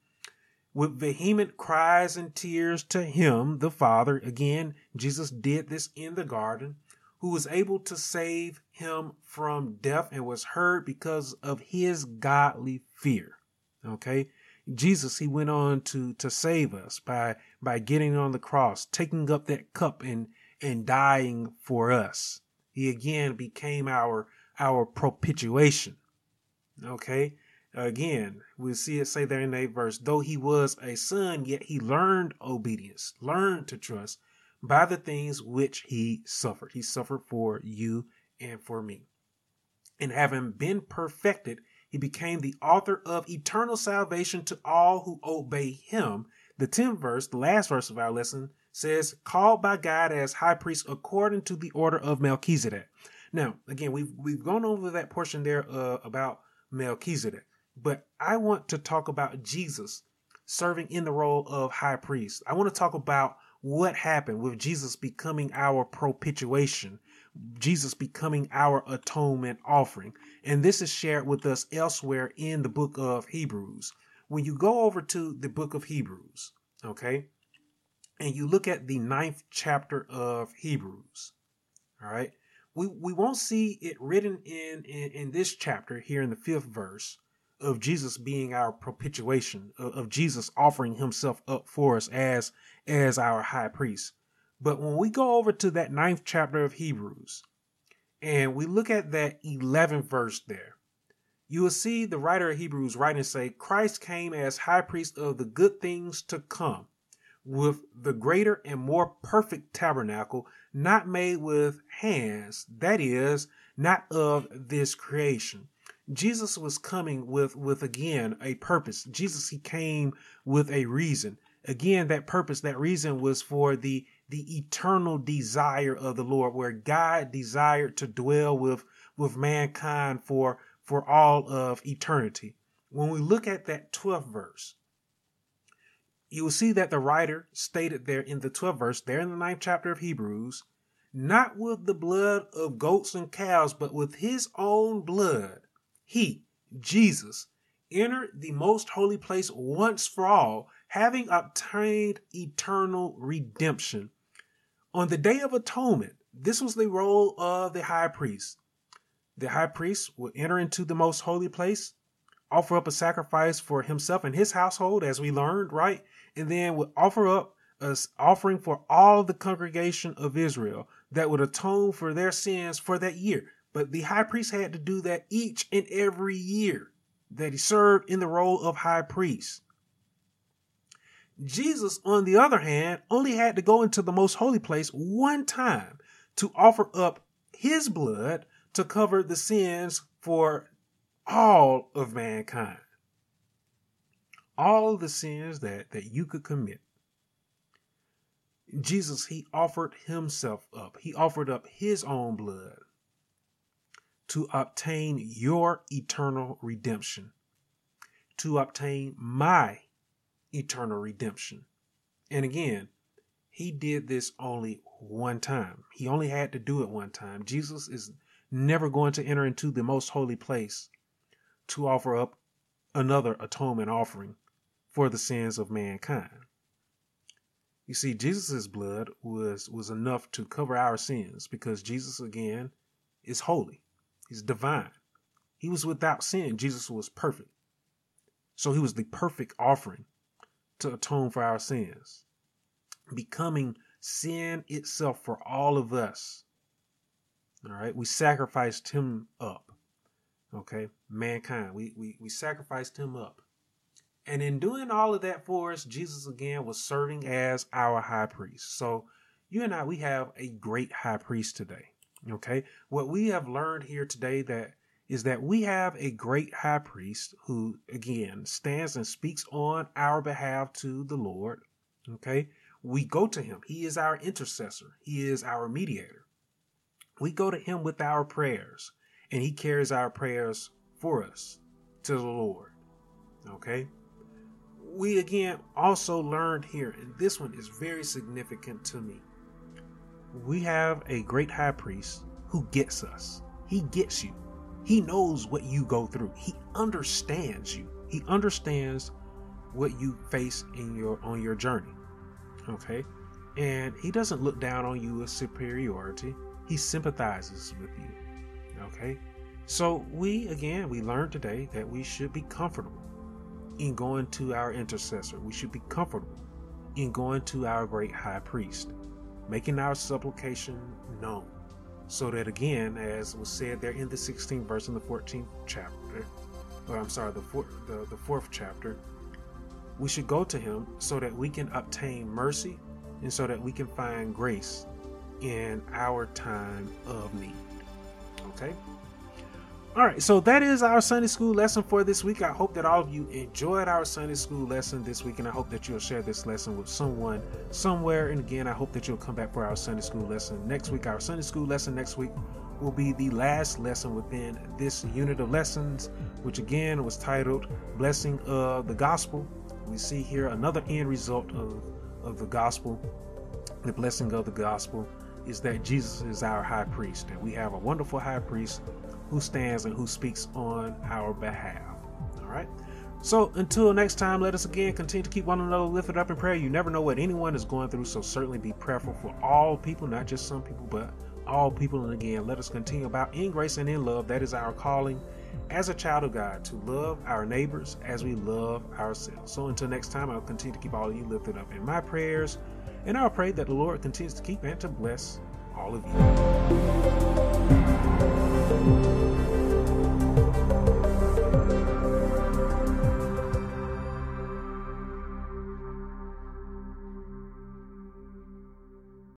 With 0.75 0.99
vehement 0.99 1.57
cries 1.59 2.16
and 2.16 2.35
tears 2.35 2.83
to 2.85 3.03
him, 3.05 3.59
the 3.59 3.70
Father. 3.70 4.18
Again, 4.18 4.75
Jesus 4.97 5.31
did 5.31 5.68
this 5.68 5.91
in 5.95 6.14
the 6.14 6.25
garden, 6.25 6.77
who 7.18 7.31
was 7.31 7.47
able 7.49 7.79
to 7.81 7.97
save 7.97 8.62
him 8.70 9.12
from 9.23 9.77
death 9.83 10.09
and 10.11 10.27
was 10.27 10.45
heard 10.45 10.85
because 10.85 11.35
of 11.35 11.61
his 11.61 12.05
godly 12.05 12.83
fear. 12.95 13.37
Okay? 13.87 14.29
Jesus, 14.75 15.18
he 15.18 15.27
went 15.27 15.51
on 15.51 15.81
to 15.83 16.14
to 16.14 16.31
save 16.31 16.73
us 16.73 17.01
by 17.01 17.37
by 17.61 17.79
getting 17.79 18.16
on 18.16 18.33
the 18.33 18.39
cross, 18.39 18.87
taking 18.87 19.31
up 19.31 19.47
that 19.47 19.73
cup 19.73 20.03
and 20.03 20.29
and 20.61 20.87
dying 20.87 21.53
for 21.61 21.93
us. 21.93 22.41
He 22.70 22.89
again 22.89 23.35
became 23.35 23.89
our 23.89 24.29
our 24.59 24.87
propitiation. 24.87 25.97
Okay? 26.85 27.35
Again, 27.75 28.43
we 28.59 28.75
see 28.75 29.01
it 29.01 29.07
say 29.07 29.25
there 29.25 29.41
in 29.41 29.53
that 29.53 29.70
verse, 29.70 29.99
though 29.99 30.20
he 30.20 30.37
was 30.37 30.77
a 30.83 30.95
son, 30.95 31.47
yet 31.47 31.64
he 31.64 31.81
learned 31.81 32.35
obedience, 32.41 33.14
learned 33.20 33.68
to 33.68 33.79
trust 33.79 34.18
by 34.62 34.85
the 34.85 34.97
things 34.97 35.43
which 35.43 35.85
he 35.89 36.23
suffered. 36.27 36.73
He 36.73 36.83
suffered 36.83 37.23
for 37.27 37.61
you 37.64 38.07
and 38.41 38.61
for 38.61 38.83
me. 38.83 39.07
And 39.99 40.12
having 40.12 40.53
been 40.53 40.83
perfected, 40.83 41.61
he 41.89 41.99
became 41.99 42.41
the 42.41 42.55
author 42.62 43.03
of 43.07 43.29
eternal 43.29 43.77
salvation 43.77 44.45
to 44.47 44.59
all 44.64 45.01
who 45.01 45.20
obey 45.25 45.73
him. 45.73 46.27
The 46.59 46.68
10th 46.68 46.99
verse, 46.99 47.27
the 47.29 47.39
last 47.39 47.68
verse 47.68 47.91
of 47.91 47.99
our 47.99 48.11
lesson, 48.11 48.51
says, 48.73 49.14
called 49.25 49.62
by 49.62 49.77
God 49.77 50.12
as 50.12 50.33
high 50.35 50.55
priest 50.55 50.87
according 50.89 51.43
to 51.43 51.57
the 51.57 51.70
order 51.73 51.99
of 51.99 52.20
Melchizedek. 52.20 52.89
Now, 53.33 53.57
again, 53.68 53.93
we've, 53.93 54.12
we've 54.16 54.45
gone 54.45 54.64
over 54.64 54.91
that 54.91 55.11
portion 55.11 55.43
there 55.43 55.66
uh, 55.70 55.99
about 56.05 56.41
Melchizedek, 56.70 57.45
but 57.77 58.07
I 58.20 58.37
want 58.37 58.68
to 58.68 58.79
talk 58.79 59.09
about 59.09 59.43
Jesus 59.43 60.03
serving 60.45 60.89
in 60.91 61.05
the 61.05 61.12
role 61.12 61.47
of 61.49 61.73
high 61.73 61.97
priest. 61.97 62.43
I 62.47 62.55
want 62.55 62.73
to 62.73 62.79
talk 62.79 62.95
about 62.95 63.37
what 63.62 63.95
happened 63.95 64.41
with 64.41 64.59
Jesus 64.59 64.97
becoming 64.97 65.51
our 65.55 65.85
propitiation, 65.85 66.99
Jesus 67.59 67.95
becoming 67.95 68.49
our 68.53 68.83
atonement 68.87 69.61
offering. 69.64 70.12
And 70.45 70.62
this 70.62 70.83
is 70.83 70.91
shared 70.91 71.27
with 71.27 71.47
us 71.47 71.66
elsewhere 71.73 72.33
in 72.37 72.62
the 72.62 72.68
book 72.68 72.99
of 72.99 73.27
Hebrews. 73.27 73.93
When 74.29 74.45
you 74.45 74.57
go 74.57 74.83
over 74.83 75.01
to 75.01 75.33
the 75.33 75.49
book 75.49 75.75
of 75.75 75.85
Hebrews, 75.85 76.53
okay, 76.85 77.27
and 78.18 78.35
you 78.35 78.47
look 78.47 78.66
at 78.68 78.87
the 78.87 78.99
ninth 78.99 79.45
chapter 79.51 80.07
of 80.11 80.53
Hebrews, 80.55 81.33
all 82.03 82.11
right, 82.11 82.33
we, 82.75 82.89
we 82.89 83.12
won't 83.12 83.37
see 83.37 83.79
it 83.81 83.97
written 84.01 84.41
in, 84.45 84.85
in, 84.85 85.11
in 85.12 85.31
this 85.31 85.55
chapter 85.55 86.01
here 86.01 86.23
in 86.23 86.31
the 86.31 86.37
fifth 86.37 86.64
verse 86.64 87.18
of 87.62 87.80
Jesus 87.80 88.18
being 88.18 88.52
our 88.52 88.72
propitiation, 88.72 89.72
of, 89.78 89.96
of 89.96 90.08
Jesus 90.08 90.50
offering 90.56 90.96
himself 90.96 91.42
up 91.48 91.68
for 91.68 91.96
us 91.96 92.08
as, 92.08 92.52
as 92.86 93.18
our 93.18 93.42
high 93.42 93.68
priest. 93.68 94.12
But 94.60 94.80
when 94.80 94.96
we 94.96 95.10
go 95.10 95.36
over 95.36 95.52
to 95.52 95.70
that 95.72 95.92
ninth 95.92 96.22
chapter 96.24 96.64
of 96.64 96.74
Hebrews 96.74 97.42
and 98.20 98.54
we 98.54 98.66
look 98.66 98.90
at 98.90 99.12
that 99.12 99.42
11th 99.42 100.04
verse 100.04 100.40
there, 100.46 100.76
you 101.48 101.62
will 101.62 101.70
see 101.70 102.06
the 102.06 102.18
writer 102.18 102.50
of 102.50 102.58
Hebrews 102.58 102.96
write 102.96 103.16
and 103.16 103.26
say, 103.26 103.50
Christ 103.50 104.00
came 104.00 104.32
as 104.32 104.58
high 104.58 104.80
priest 104.80 105.18
of 105.18 105.36
the 105.36 105.44
good 105.44 105.80
things 105.80 106.22
to 106.22 106.38
come 106.38 106.86
with 107.44 107.80
the 107.94 108.12
greater 108.12 108.62
and 108.64 108.80
more 108.80 109.14
perfect 109.22 109.74
tabernacle, 109.74 110.46
not 110.72 111.08
made 111.08 111.38
with 111.38 111.82
hands, 112.00 112.66
that 112.78 113.00
is, 113.00 113.48
not 113.76 114.04
of 114.10 114.46
this 114.50 114.94
creation. 114.94 115.68
Jesus 116.12 116.59
was 116.59 116.78
coming 116.78 117.26
with, 117.26 117.55
with 117.55 117.82
again 117.82 118.36
a 118.40 118.55
purpose. 118.57 119.05
Jesus, 119.05 119.48
he 119.48 119.59
came 119.59 120.12
with 120.44 120.70
a 120.70 120.86
reason. 120.86 121.38
Again, 121.66 122.09
that 122.09 122.26
purpose, 122.26 122.61
that 122.62 122.78
reason 122.78 123.20
was 123.20 123.40
for 123.40 123.76
the 123.76 124.05
the 124.32 124.57
eternal 124.57 125.18
desire 125.18 125.94
of 125.94 126.16
the 126.16 126.24
Lord, 126.24 126.55
where 126.55 126.72
God 126.72 127.30
desired 127.30 127.98
to 127.98 128.07
dwell 128.07 128.59
with, 128.59 128.82
with 129.14 129.36
mankind 129.36 130.24
for, 130.24 130.57
for 130.82 131.07
all 131.07 131.46
of 131.50 131.84
eternity. 131.84 132.57
When 132.88 133.11
we 133.11 133.20
look 133.20 133.46
at 133.46 133.66
that 133.66 133.92
12th 133.92 134.32
verse, 134.32 134.74
you 136.30 136.44
will 136.44 136.50
see 136.50 136.72
that 136.72 136.88
the 136.88 136.98
writer 136.98 137.46
stated 137.53 138.07
there 138.07 138.22
in 138.22 138.40
the 138.40 138.48
12th 138.48 138.78
verse, 138.78 139.00
there 139.03 139.20
in 139.20 139.28
the 139.28 139.36
ninth 139.36 139.61
chapter 139.61 139.92
of 139.92 139.98
Hebrews, 139.98 140.62
not 141.12 141.59
with 141.59 141.84
the 141.84 141.94
blood 141.94 142.46
of 142.55 142.78
goats 142.78 143.14
and 143.14 143.30
cows, 143.30 143.74
but 143.74 143.92
with 143.92 144.14
his 144.14 144.48
own 144.57 145.03
blood, 145.03 145.61
he, 146.12 146.42
Jesus, 146.78 147.46
entered 147.90 148.32
the 148.38 148.52
most 148.52 148.90
holy 148.90 149.16
place 149.16 149.50
once 149.50 150.06
for 150.06 150.26
all, 150.26 150.68
having 150.88 151.26
obtained 151.30 152.20
eternal 152.34 153.14
redemption 153.18 154.10
on 154.92 155.08
the 155.08 155.16
Day 155.16 155.40
of 155.40 155.54
Atonement, 155.54 156.12
this 156.34 156.60
was 156.60 156.74
the 156.74 156.90
role 156.90 157.34
of 157.38 157.72
the 157.72 157.82
high 157.82 158.08
priest. 158.08 158.58
The 159.38 159.48
high 159.48 159.68
priest 159.68 160.10
would 160.18 160.34
enter 160.36 160.58
into 160.58 160.84
the 160.84 160.94
most 160.94 161.20
holy 161.20 161.48
place, 161.48 161.94
offer 162.50 162.76
up 162.76 162.86
a 162.86 162.90
sacrifice 162.90 163.58
for 163.58 163.80
himself 163.80 164.24
and 164.24 164.34
his 164.34 164.52
household, 164.52 165.02
as 165.02 165.18
we 165.18 165.30
learned, 165.30 165.72
right? 165.72 166.04
And 166.36 166.50
then 166.50 166.76
would 166.76 166.90
offer 166.94 167.26
up 167.26 167.54
an 167.80 167.96
offering 168.18 168.58
for 168.58 168.84
all 168.90 169.24
the 169.24 169.32
congregation 169.32 170.12
of 170.18 170.36
Israel 170.36 170.90
that 171.10 171.30
would 171.30 171.40
atone 171.40 171.92
for 171.92 172.12
their 172.12 172.32
sins 172.32 172.78
for 172.78 172.98
that 172.98 173.14
year. 173.14 173.52
But 173.73 173.91
the 173.91 174.03
high 174.03 174.25
priest 174.25 174.51
had 174.51 174.73
to 174.75 174.79
do 174.79 175.01
that 175.03 175.27
each 175.31 175.66
and 175.73 175.87
every 175.91 176.37
year 176.37 176.91
that 177.31 177.53
he 177.53 177.59
served 177.59 178.11
in 178.11 178.20
the 178.20 178.27
role 178.27 178.61
of 178.61 178.77
high 178.77 179.03
priest. 179.03 179.62
Jesus, 181.43 181.99
on 182.05 182.25
the 182.25 182.37
other 182.37 182.59
hand, 182.59 183.01
only 183.11 183.33
had 183.33 183.57
to 183.57 183.62
go 183.62 183.83
into 183.83 184.03
the 184.03 184.12
most 184.12 184.35
holy 184.35 184.59
place 184.59 184.89
one 184.91 185.47
time 185.47 185.99
to 186.37 186.53
offer 186.55 186.91
up 186.95 187.27
his 187.53 187.89
blood 187.89 188.45
to 188.75 188.85
cover 188.85 189.23
the 189.23 189.37
sins 189.37 190.03
for 190.20 190.70
all 191.27 191.91
of 191.95 192.14
mankind. 192.14 192.79
All 194.57 194.97
the 194.97 195.09
sins 195.09 195.61
that, 195.61 195.91
that 195.93 196.12
you 196.12 196.27
could 196.27 196.45
commit. 196.45 196.81
Jesus, 198.81 199.27
he 199.27 199.47
offered 199.53 199.95
himself 200.07 200.66
up. 200.77 200.99
He 201.01 201.14
offered 201.14 201.51
up 201.51 201.66
his 201.66 202.05
own 202.05 202.37
blood 202.37 202.79
to 204.33 204.49
obtain 204.55 205.18
your 205.18 205.83
eternal 205.91 206.59
redemption, 206.62 207.30
to 208.39 208.57
obtain 208.57 209.14
my 209.18 209.78
eternal 210.55 210.97
redemption. 210.97 211.66
And 212.30 212.43
again, 212.43 212.89
he 213.51 213.70
did 213.70 214.09
this 214.09 214.33
only 214.39 214.80
one 215.01 215.39
time. 215.39 215.85
He 215.93 216.09
only 216.09 216.28
had 216.28 216.51
to 216.53 216.59
do 216.59 216.83
it 216.83 216.89
one 216.89 217.11
time. 217.11 217.45
Jesus 217.45 217.89
is 217.89 218.11
never 218.51 218.89
going 218.89 219.12
to 219.12 219.22
enter 219.22 219.45
into 219.45 219.70
the 219.70 219.83
most 219.83 220.09
holy 220.09 220.37
place 220.37 220.89
to 221.66 221.87
offer 221.87 222.16
up 222.16 222.39
another 222.95 223.37
atonement 223.39 223.91
offering 223.91 224.35
for 224.89 225.11
the 225.11 225.18
sins 225.18 225.59
of 225.59 225.70
mankind. 225.70 226.30
You 227.87 227.93
see, 227.93 228.14
Jesus' 228.14 228.66
blood 228.66 229.11
was, 229.22 229.68
was 229.68 229.91
enough 229.91 230.30
to 230.30 230.47
cover 230.47 230.74
our 230.74 230.97
sins 230.97 231.49
because 231.49 231.83
Jesus, 231.83 232.18
again, 232.18 232.70
is 233.24 233.41
holy. 233.41 233.83
He's 234.33 234.41
divine. 234.41 234.89
He 235.59 235.68
was 235.68 235.85
without 235.85 236.24
sin. 236.24 236.57
Jesus 236.57 236.91
was 236.91 237.11
perfect. 237.11 237.51
So 238.57 238.72
he 238.72 238.78
was 238.78 238.95
the 238.95 239.05
perfect 239.05 239.53
offering 239.59 240.07
to 240.78 240.95
atone 240.95 241.28
for 241.28 241.43
our 241.43 241.59
sins, 241.59 242.24
becoming 243.14 243.76
sin 244.01 244.64
itself 244.68 245.22
for 245.22 245.47
all 245.47 245.76
of 245.76 245.93
us. 245.93 246.45
All 247.68 247.74
right, 247.74 247.95
we 247.95 248.07
sacrificed 248.07 248.89
him 248.89 249.28
up. 249.39 249.70
Okay, 250.55 250.89
mankind, 251.11 251.74
we, 251.74 251.93
we, 251.95 252.16
we 252.18 252.30
sacrificed 252.30 252.97
him 252.97 253.16
up. 253.16 253.43
And 254.24 254.41
in 254.41 254.59
doing 254.59 254.91
all 254.91 255.14
of 255.14 255.20
that 255.20 255.45
for 255.45 255.72
us, 255.72 255.85
Jesus 255.85 256.26
again 256.26 256.64
was 256.64 256.83
serving 256.83 257.26
as 257.26 257.66
our 257.70 258.01
high 258.01 258.24
priest. 258.24 258.78
So 258.78 259.05
you 259.51 259.62
and 259.62 259.74
I, 259.74 259.85
we 259.85 259.99
have 259.99 260.33
a 260.39 260.49
great 260.49 260.91
high 260.91 261.18
priest 261.18 261.59
today. 261.59 261.91
Okay, 262.31 262.64
what 262.89 263.09
we 263.09 263.29
have 263.29 263.49
learned 263.49 263.85
here 263.85 264.07
today 264.07 264.43
that 264.43 264.75
is 265.09 265.25
that 265.25 265.43
we 265.43 265.62
have 265.62 265.95
a 265.99 266.11
great 266.11 266.55
high 266.55 266.79
priest 266.79 267.35
who, 267.45 267.79
again, 267.93 268.47
stands 268.47 268.97
and 268.97 269.07
speaks 269.07 269.45
on 269.53 269.87
our 269.97 270.23
behalf 270.23 270.73
to 270.73 271.05
the 271.05 271.16
Lord. 271.16 271.61
Okay. 272.14 272.49
We 272.83 273.05
go 273.05 273.27
to 273.27 273.43
him. 273.43 273.61
He 273.66 273.85
is 273.85 273.97
our 273.97 274.16
intercessor, 274.16 274.97
he 275.03 275.29
is 275.29 275.45
our 275.45 275.68
mediator. 275.68 276.25
We 277.20 277.31
go 277.31 277.51
to 277.51 277.59
him 277.59 277.83
with 277.83 278.01
our 278.01 278.25
prayers, 278.25 278.91
and 279.31 279.43
he 279.43 279.53
carries 279.53 279.93
our 279.93 280.11
prayers 280.11 280.70
for 280.99 281.23
us 281.25 281.59
to 282.05 282.14
the 282.14 282.23
Lord. 282.23 282.73
Okay. 283.49 283.87
We 284.83 285.18
again 285.18 285.59
also 285.77 286.20
learned 286.20 286.64
here, 286.64 286.95
and 286.99 287.12
this 287.18 287.39
one 287.39 287.55
is 287.55 287.68
very 287.68 288.05
significant 288.05 288.85
to 288.87 289.01
me. 289.01 289.20
We 290.35 290.61
have 290.61 291.03
a 291.09 291.22
great 291.22 291.51
high 291.51 291.72
priest 291.72 292.24
who 292.49 292.66
gets 292.70 293.05
us. 293.05 293.43
He 293.66 293.83
gets 293.83 294.24
you. 294.24 294.35
He 294.85 295.01
knows 295.01 295.47
what 295.47 295.62
you 295.62 295.85
go 295.85 296.07
through. 296.07 296.33
He 296.37 296.55
understands 296.74 297.76
you. 297.76 297.89
He 298.09 298.22
understands 298.28 299.11
what 299.72 299.99
you 300.01 300.18
face 300.30 300.64
in 300.74 300.97
your 300.97 301.18
on 301.22 301.43
your 301.43 301.55
journey. 301.55 301.93
Okay? 302.68 303.05
And 303.57 303.95
he 304.03 304.11
doesn't 304.11 304.43
look 304.43 304.61
down 304.61 304.85
on 304.85 305.03
you 305.03 305.22
as 305.22 305.30
superiority. 305.30 306.35
He 306.68 306.76
sympathizes 306.76 307.74
with 307.80 307.91
you. 307.99 308.85
Okay? 308.87 309.18
So 309.66 310.05
we 310.11 310.49
again 310.49 310.89
we 310.89 311.03
learned 311.03 311.33
today 311.33 311.68
that 311.72 311.89
we 311.89 312.03
should 312.03 312.33
be 312.33 312.43
comfortable 312.43 313.03
in 313.78 313.95
going 313.95 314.26
to 314.28 314.55
our 314.55 314.72
intercessor. 314.72 315.39
We 315.41 315.53
should 315.53 315.72
be 315.72 315.83
comfortable 315.89 316.39
in 316.97 317.12
going 317.12 317.43
to 317.43 317.66
our 317.66 317.87
great 317.87 318.12
high 318.12 318.41
priest, 318.41 318.93
making 319.49 319.78
our 319.78 319.95
supplication 319.95 320.80
known 321.20 321.45
so 322.09 322.30
that 322.30 322.47
again, 322.47 322.97
as 322.99 323.34
was 323.36 323.49
said 323.49 323.80
there 323.80 323.93
in 323.93 324.09
the 324.09 324.16
16th 324.16 324.66
verse 324.66 324.88
in 324.88 324.95
the 324.95 325.01
14th 325.01 325.47
chapter, 325.66 326.26
or 326.88 326.99
I'm 326.99 327.09
sorry, 327.09 327.32
the, 327.32 327.40
four, 327.40 327.64
the, 327.86 328.07
the 328.11 328.16
fourth 328.16 328.49
chapter, 328.51 328.99
we 329.99 330.09
should 330.09 330.26
go 330.26 330.45
to 330.45 330.59
him 330.59 330.86
so 330.99 331.18
that 331.20 331.34
we 331.34 331.49
can 331.49 331.68
obtain 331.72 332.28
mercy 332.28 332.78
and 333.22 333.32
so 333.32 333.47
that 333.47 333.61
we 333.61 333.72
can 333.72 333.86
find 333.86 334.34
grace 334.34 334.86
in 335.40 335.82
our 335.93 336.26
time 336.26 336.90
of 337.07 337.32
need. 337.34 337.55
Okay? 338.49 338.74
All 339.95 340.07
right, 340.07 340.22
so 340.22 340.40
that 340.40 340.62
is 340.62 340.82
our 340.82 341.03
Sunday 341.03 341.26
school 341.26 341.53
lesson 341.53 341.82
for 341.82 342.03
this 342.03 342.24
week. 342.24 342.40
I 342.40 342.51
hope 342.51 342.72
that 342.72 342.86
all 342.86 343.03
of 343.03 343.12
you 343.12 343.28
enjoyed 343.28 343.88
our 343.88 344.07
Sunday 344.07 344.36
school 344.36 344.66
lesson 344.66 345.05
this 345.05 345.22
week, 345.22 345.38
and 345.38 345.47
I 345.47 345.51
hope 345.51 345.68
that 345.68 345.86
you'll 345.86 345.99
share 345.99 346.22
this 346.22 346.47
lesson 346.47 346.78
with 346.78 346.88
someone 346.88 347.43
somewhere. 347.72 348.30
And 348.30 348.40
again, 348.40 348.66
I 348.66 348.72
hope 348.72 348.90
that 348.93 349.07
you'll 349.07 349.18
come 349.18 349.34
back 349.34 349.53
for 349.53 349.66
our 349.66 349.76
Sunday 349.76 350.01
school 350.01 350.26
lesson 350.26 350.66
next 350.66 350.90
week. 350.90 351.07
Our 351.07 351.20
Sunday 351.20 351.43
school 351.43 351.66
lesson 351.66 351.95
next 351.95 352.16
week 352.16 352.30
will 352.80 352.90
be 352.90 353.12
the 353.12 353.28
last 353.28 353.78
lesson 353.80 354.14
within 354.14 354.59
this 354.78 355.05
unit 355.14 355.40
of 355.40 355.51
lessons, 355.51 356.09
which 356.43 356.59
again 356.59 357.05
was 357.05 357.18
titled 357.18 357.66
Blessing 357.99 358.38
of 358.47 358.88
the 358.88 358.95
Gospel. 358.95 359.47
We 359.88 359.99
see 359.99 360.22
here 360.22 360.47
another 360.47 360.82
end 360.88 361.07
result 361.07 361.51
of, 361.51 361.82
of 362.24 362.38
the 362.38 362.47
gospel. 362.47 362.99
The 363.82 363.93
blessing 363.93 364.32
of 364.32 364.47
the 364.47 364.53
gospel 364.53 365.07
is 365.47 365.61
that 365.61 365.84
Jesus 365.84 366.22
is 366.22 366.43
our 366.43 366.62
high 366.62 366.84
priest, 366.84 367.28
and 367.28 367.43
we 367.43 367.53
have 367.53 367.74
a 367.74 367.78
wonderful 367.78 368.18
high 368.18 368.38
priest 368.38 368.80
who 369.33 369.41
stands 369.41 369.87
and 369.87 369.95
who 369.95 370.07
speaks 370.07 370.49
on 370.55 370.95
our 371.05 371.33
behalf. 371.33 371.97
All 372.43 372.49
right. 372.49 372.68
So 373.22 373.51
until 373.55 373.93
next 373.95 374.16
time, 374.16 374.43
let 374.43 374.55
us 374.55 374.66
again 374.66 374.93
continue 374.93 375.22
to 375.22 375.30
keep 375.30 375.47
one 375.47 375.61
another 375.61 375.85
lifted 375.85 376.18
up 376.18 376.30
in 376.30 376.37
prayer. 376.37 376.55
You 376.55 376.68
never 376.68 376.91
know 376.91 377.01
what 377.01 377.18
anyone 377.18 377.55
is 377.55 377.64
going 377.64 377.89
through, 377.89 378.05
so 378.05 378.20
certainly 378.20 378.59
be 378.59 378.74
prayerful 378.74 379.14
for 379.14 379.35
all 379.43 379.76
people, 379.76 380.07
not 380.07 380.26
just 380.26 380.47
some 380.47 380.61
people, 380.61 380.87
but 380.91 381.14
all 381.47 381.70
people. 381.70 382.05
And 382.05 382.12
again, 382.12 382.47
let 382.47 382.59
us 382.59 382.68
continue 382.68 383.07
about 383.07 383.35
in 383.35 383.51
grace 383.51 383.78
and 383.78 383.89
in 383.89 384.05
love. 384.05 384.28
That 384.28 384.43
is 384.43 384.53
our 384.53 384.74
calling 384.74 385.18
as 385.70 385.89
a 385.89 385.95
child 385.95 386.24
of 386.24 386.33
God 386.33 386.62
to 386.66 386.76
love 386.85 387.18
our 387.24 387.47
neighbors 387.47 387.97
as 388.05 388.22
we 388.22 388.35
love 388.35 388.83
ourselves. 388.99 389.51
So 389.51 389.68
until 389.68 389.89
next 389.89 390.12
time, 390.12 390.30
I'll 390.30 390.43
continue 390.43 390.74
to 390.74 390.80
keep 390.80 390.93
all 390.93 391.09
of 391.09 391.16
you 391.16 391.24
lifted 391.24 391.57
up 391.57 391.72
in 391.72 391.83
my 391.87 392.03
prayers, 392.03 392.59
and 393.07 393.16
I'll 393.16 393.30
pray 393.30 393.51
that 393.53 393.66
the 393.66 393.74
Lord 393.74 394.03
continues 394.03 394.35
to 394.35 394.43
keep 394.43 394.62
and 394.64 394.78
to 394.80 394.89
bless 394.89 395.41
all 395.74 395.95
of 395.95 396.05
you. 398.73 399.41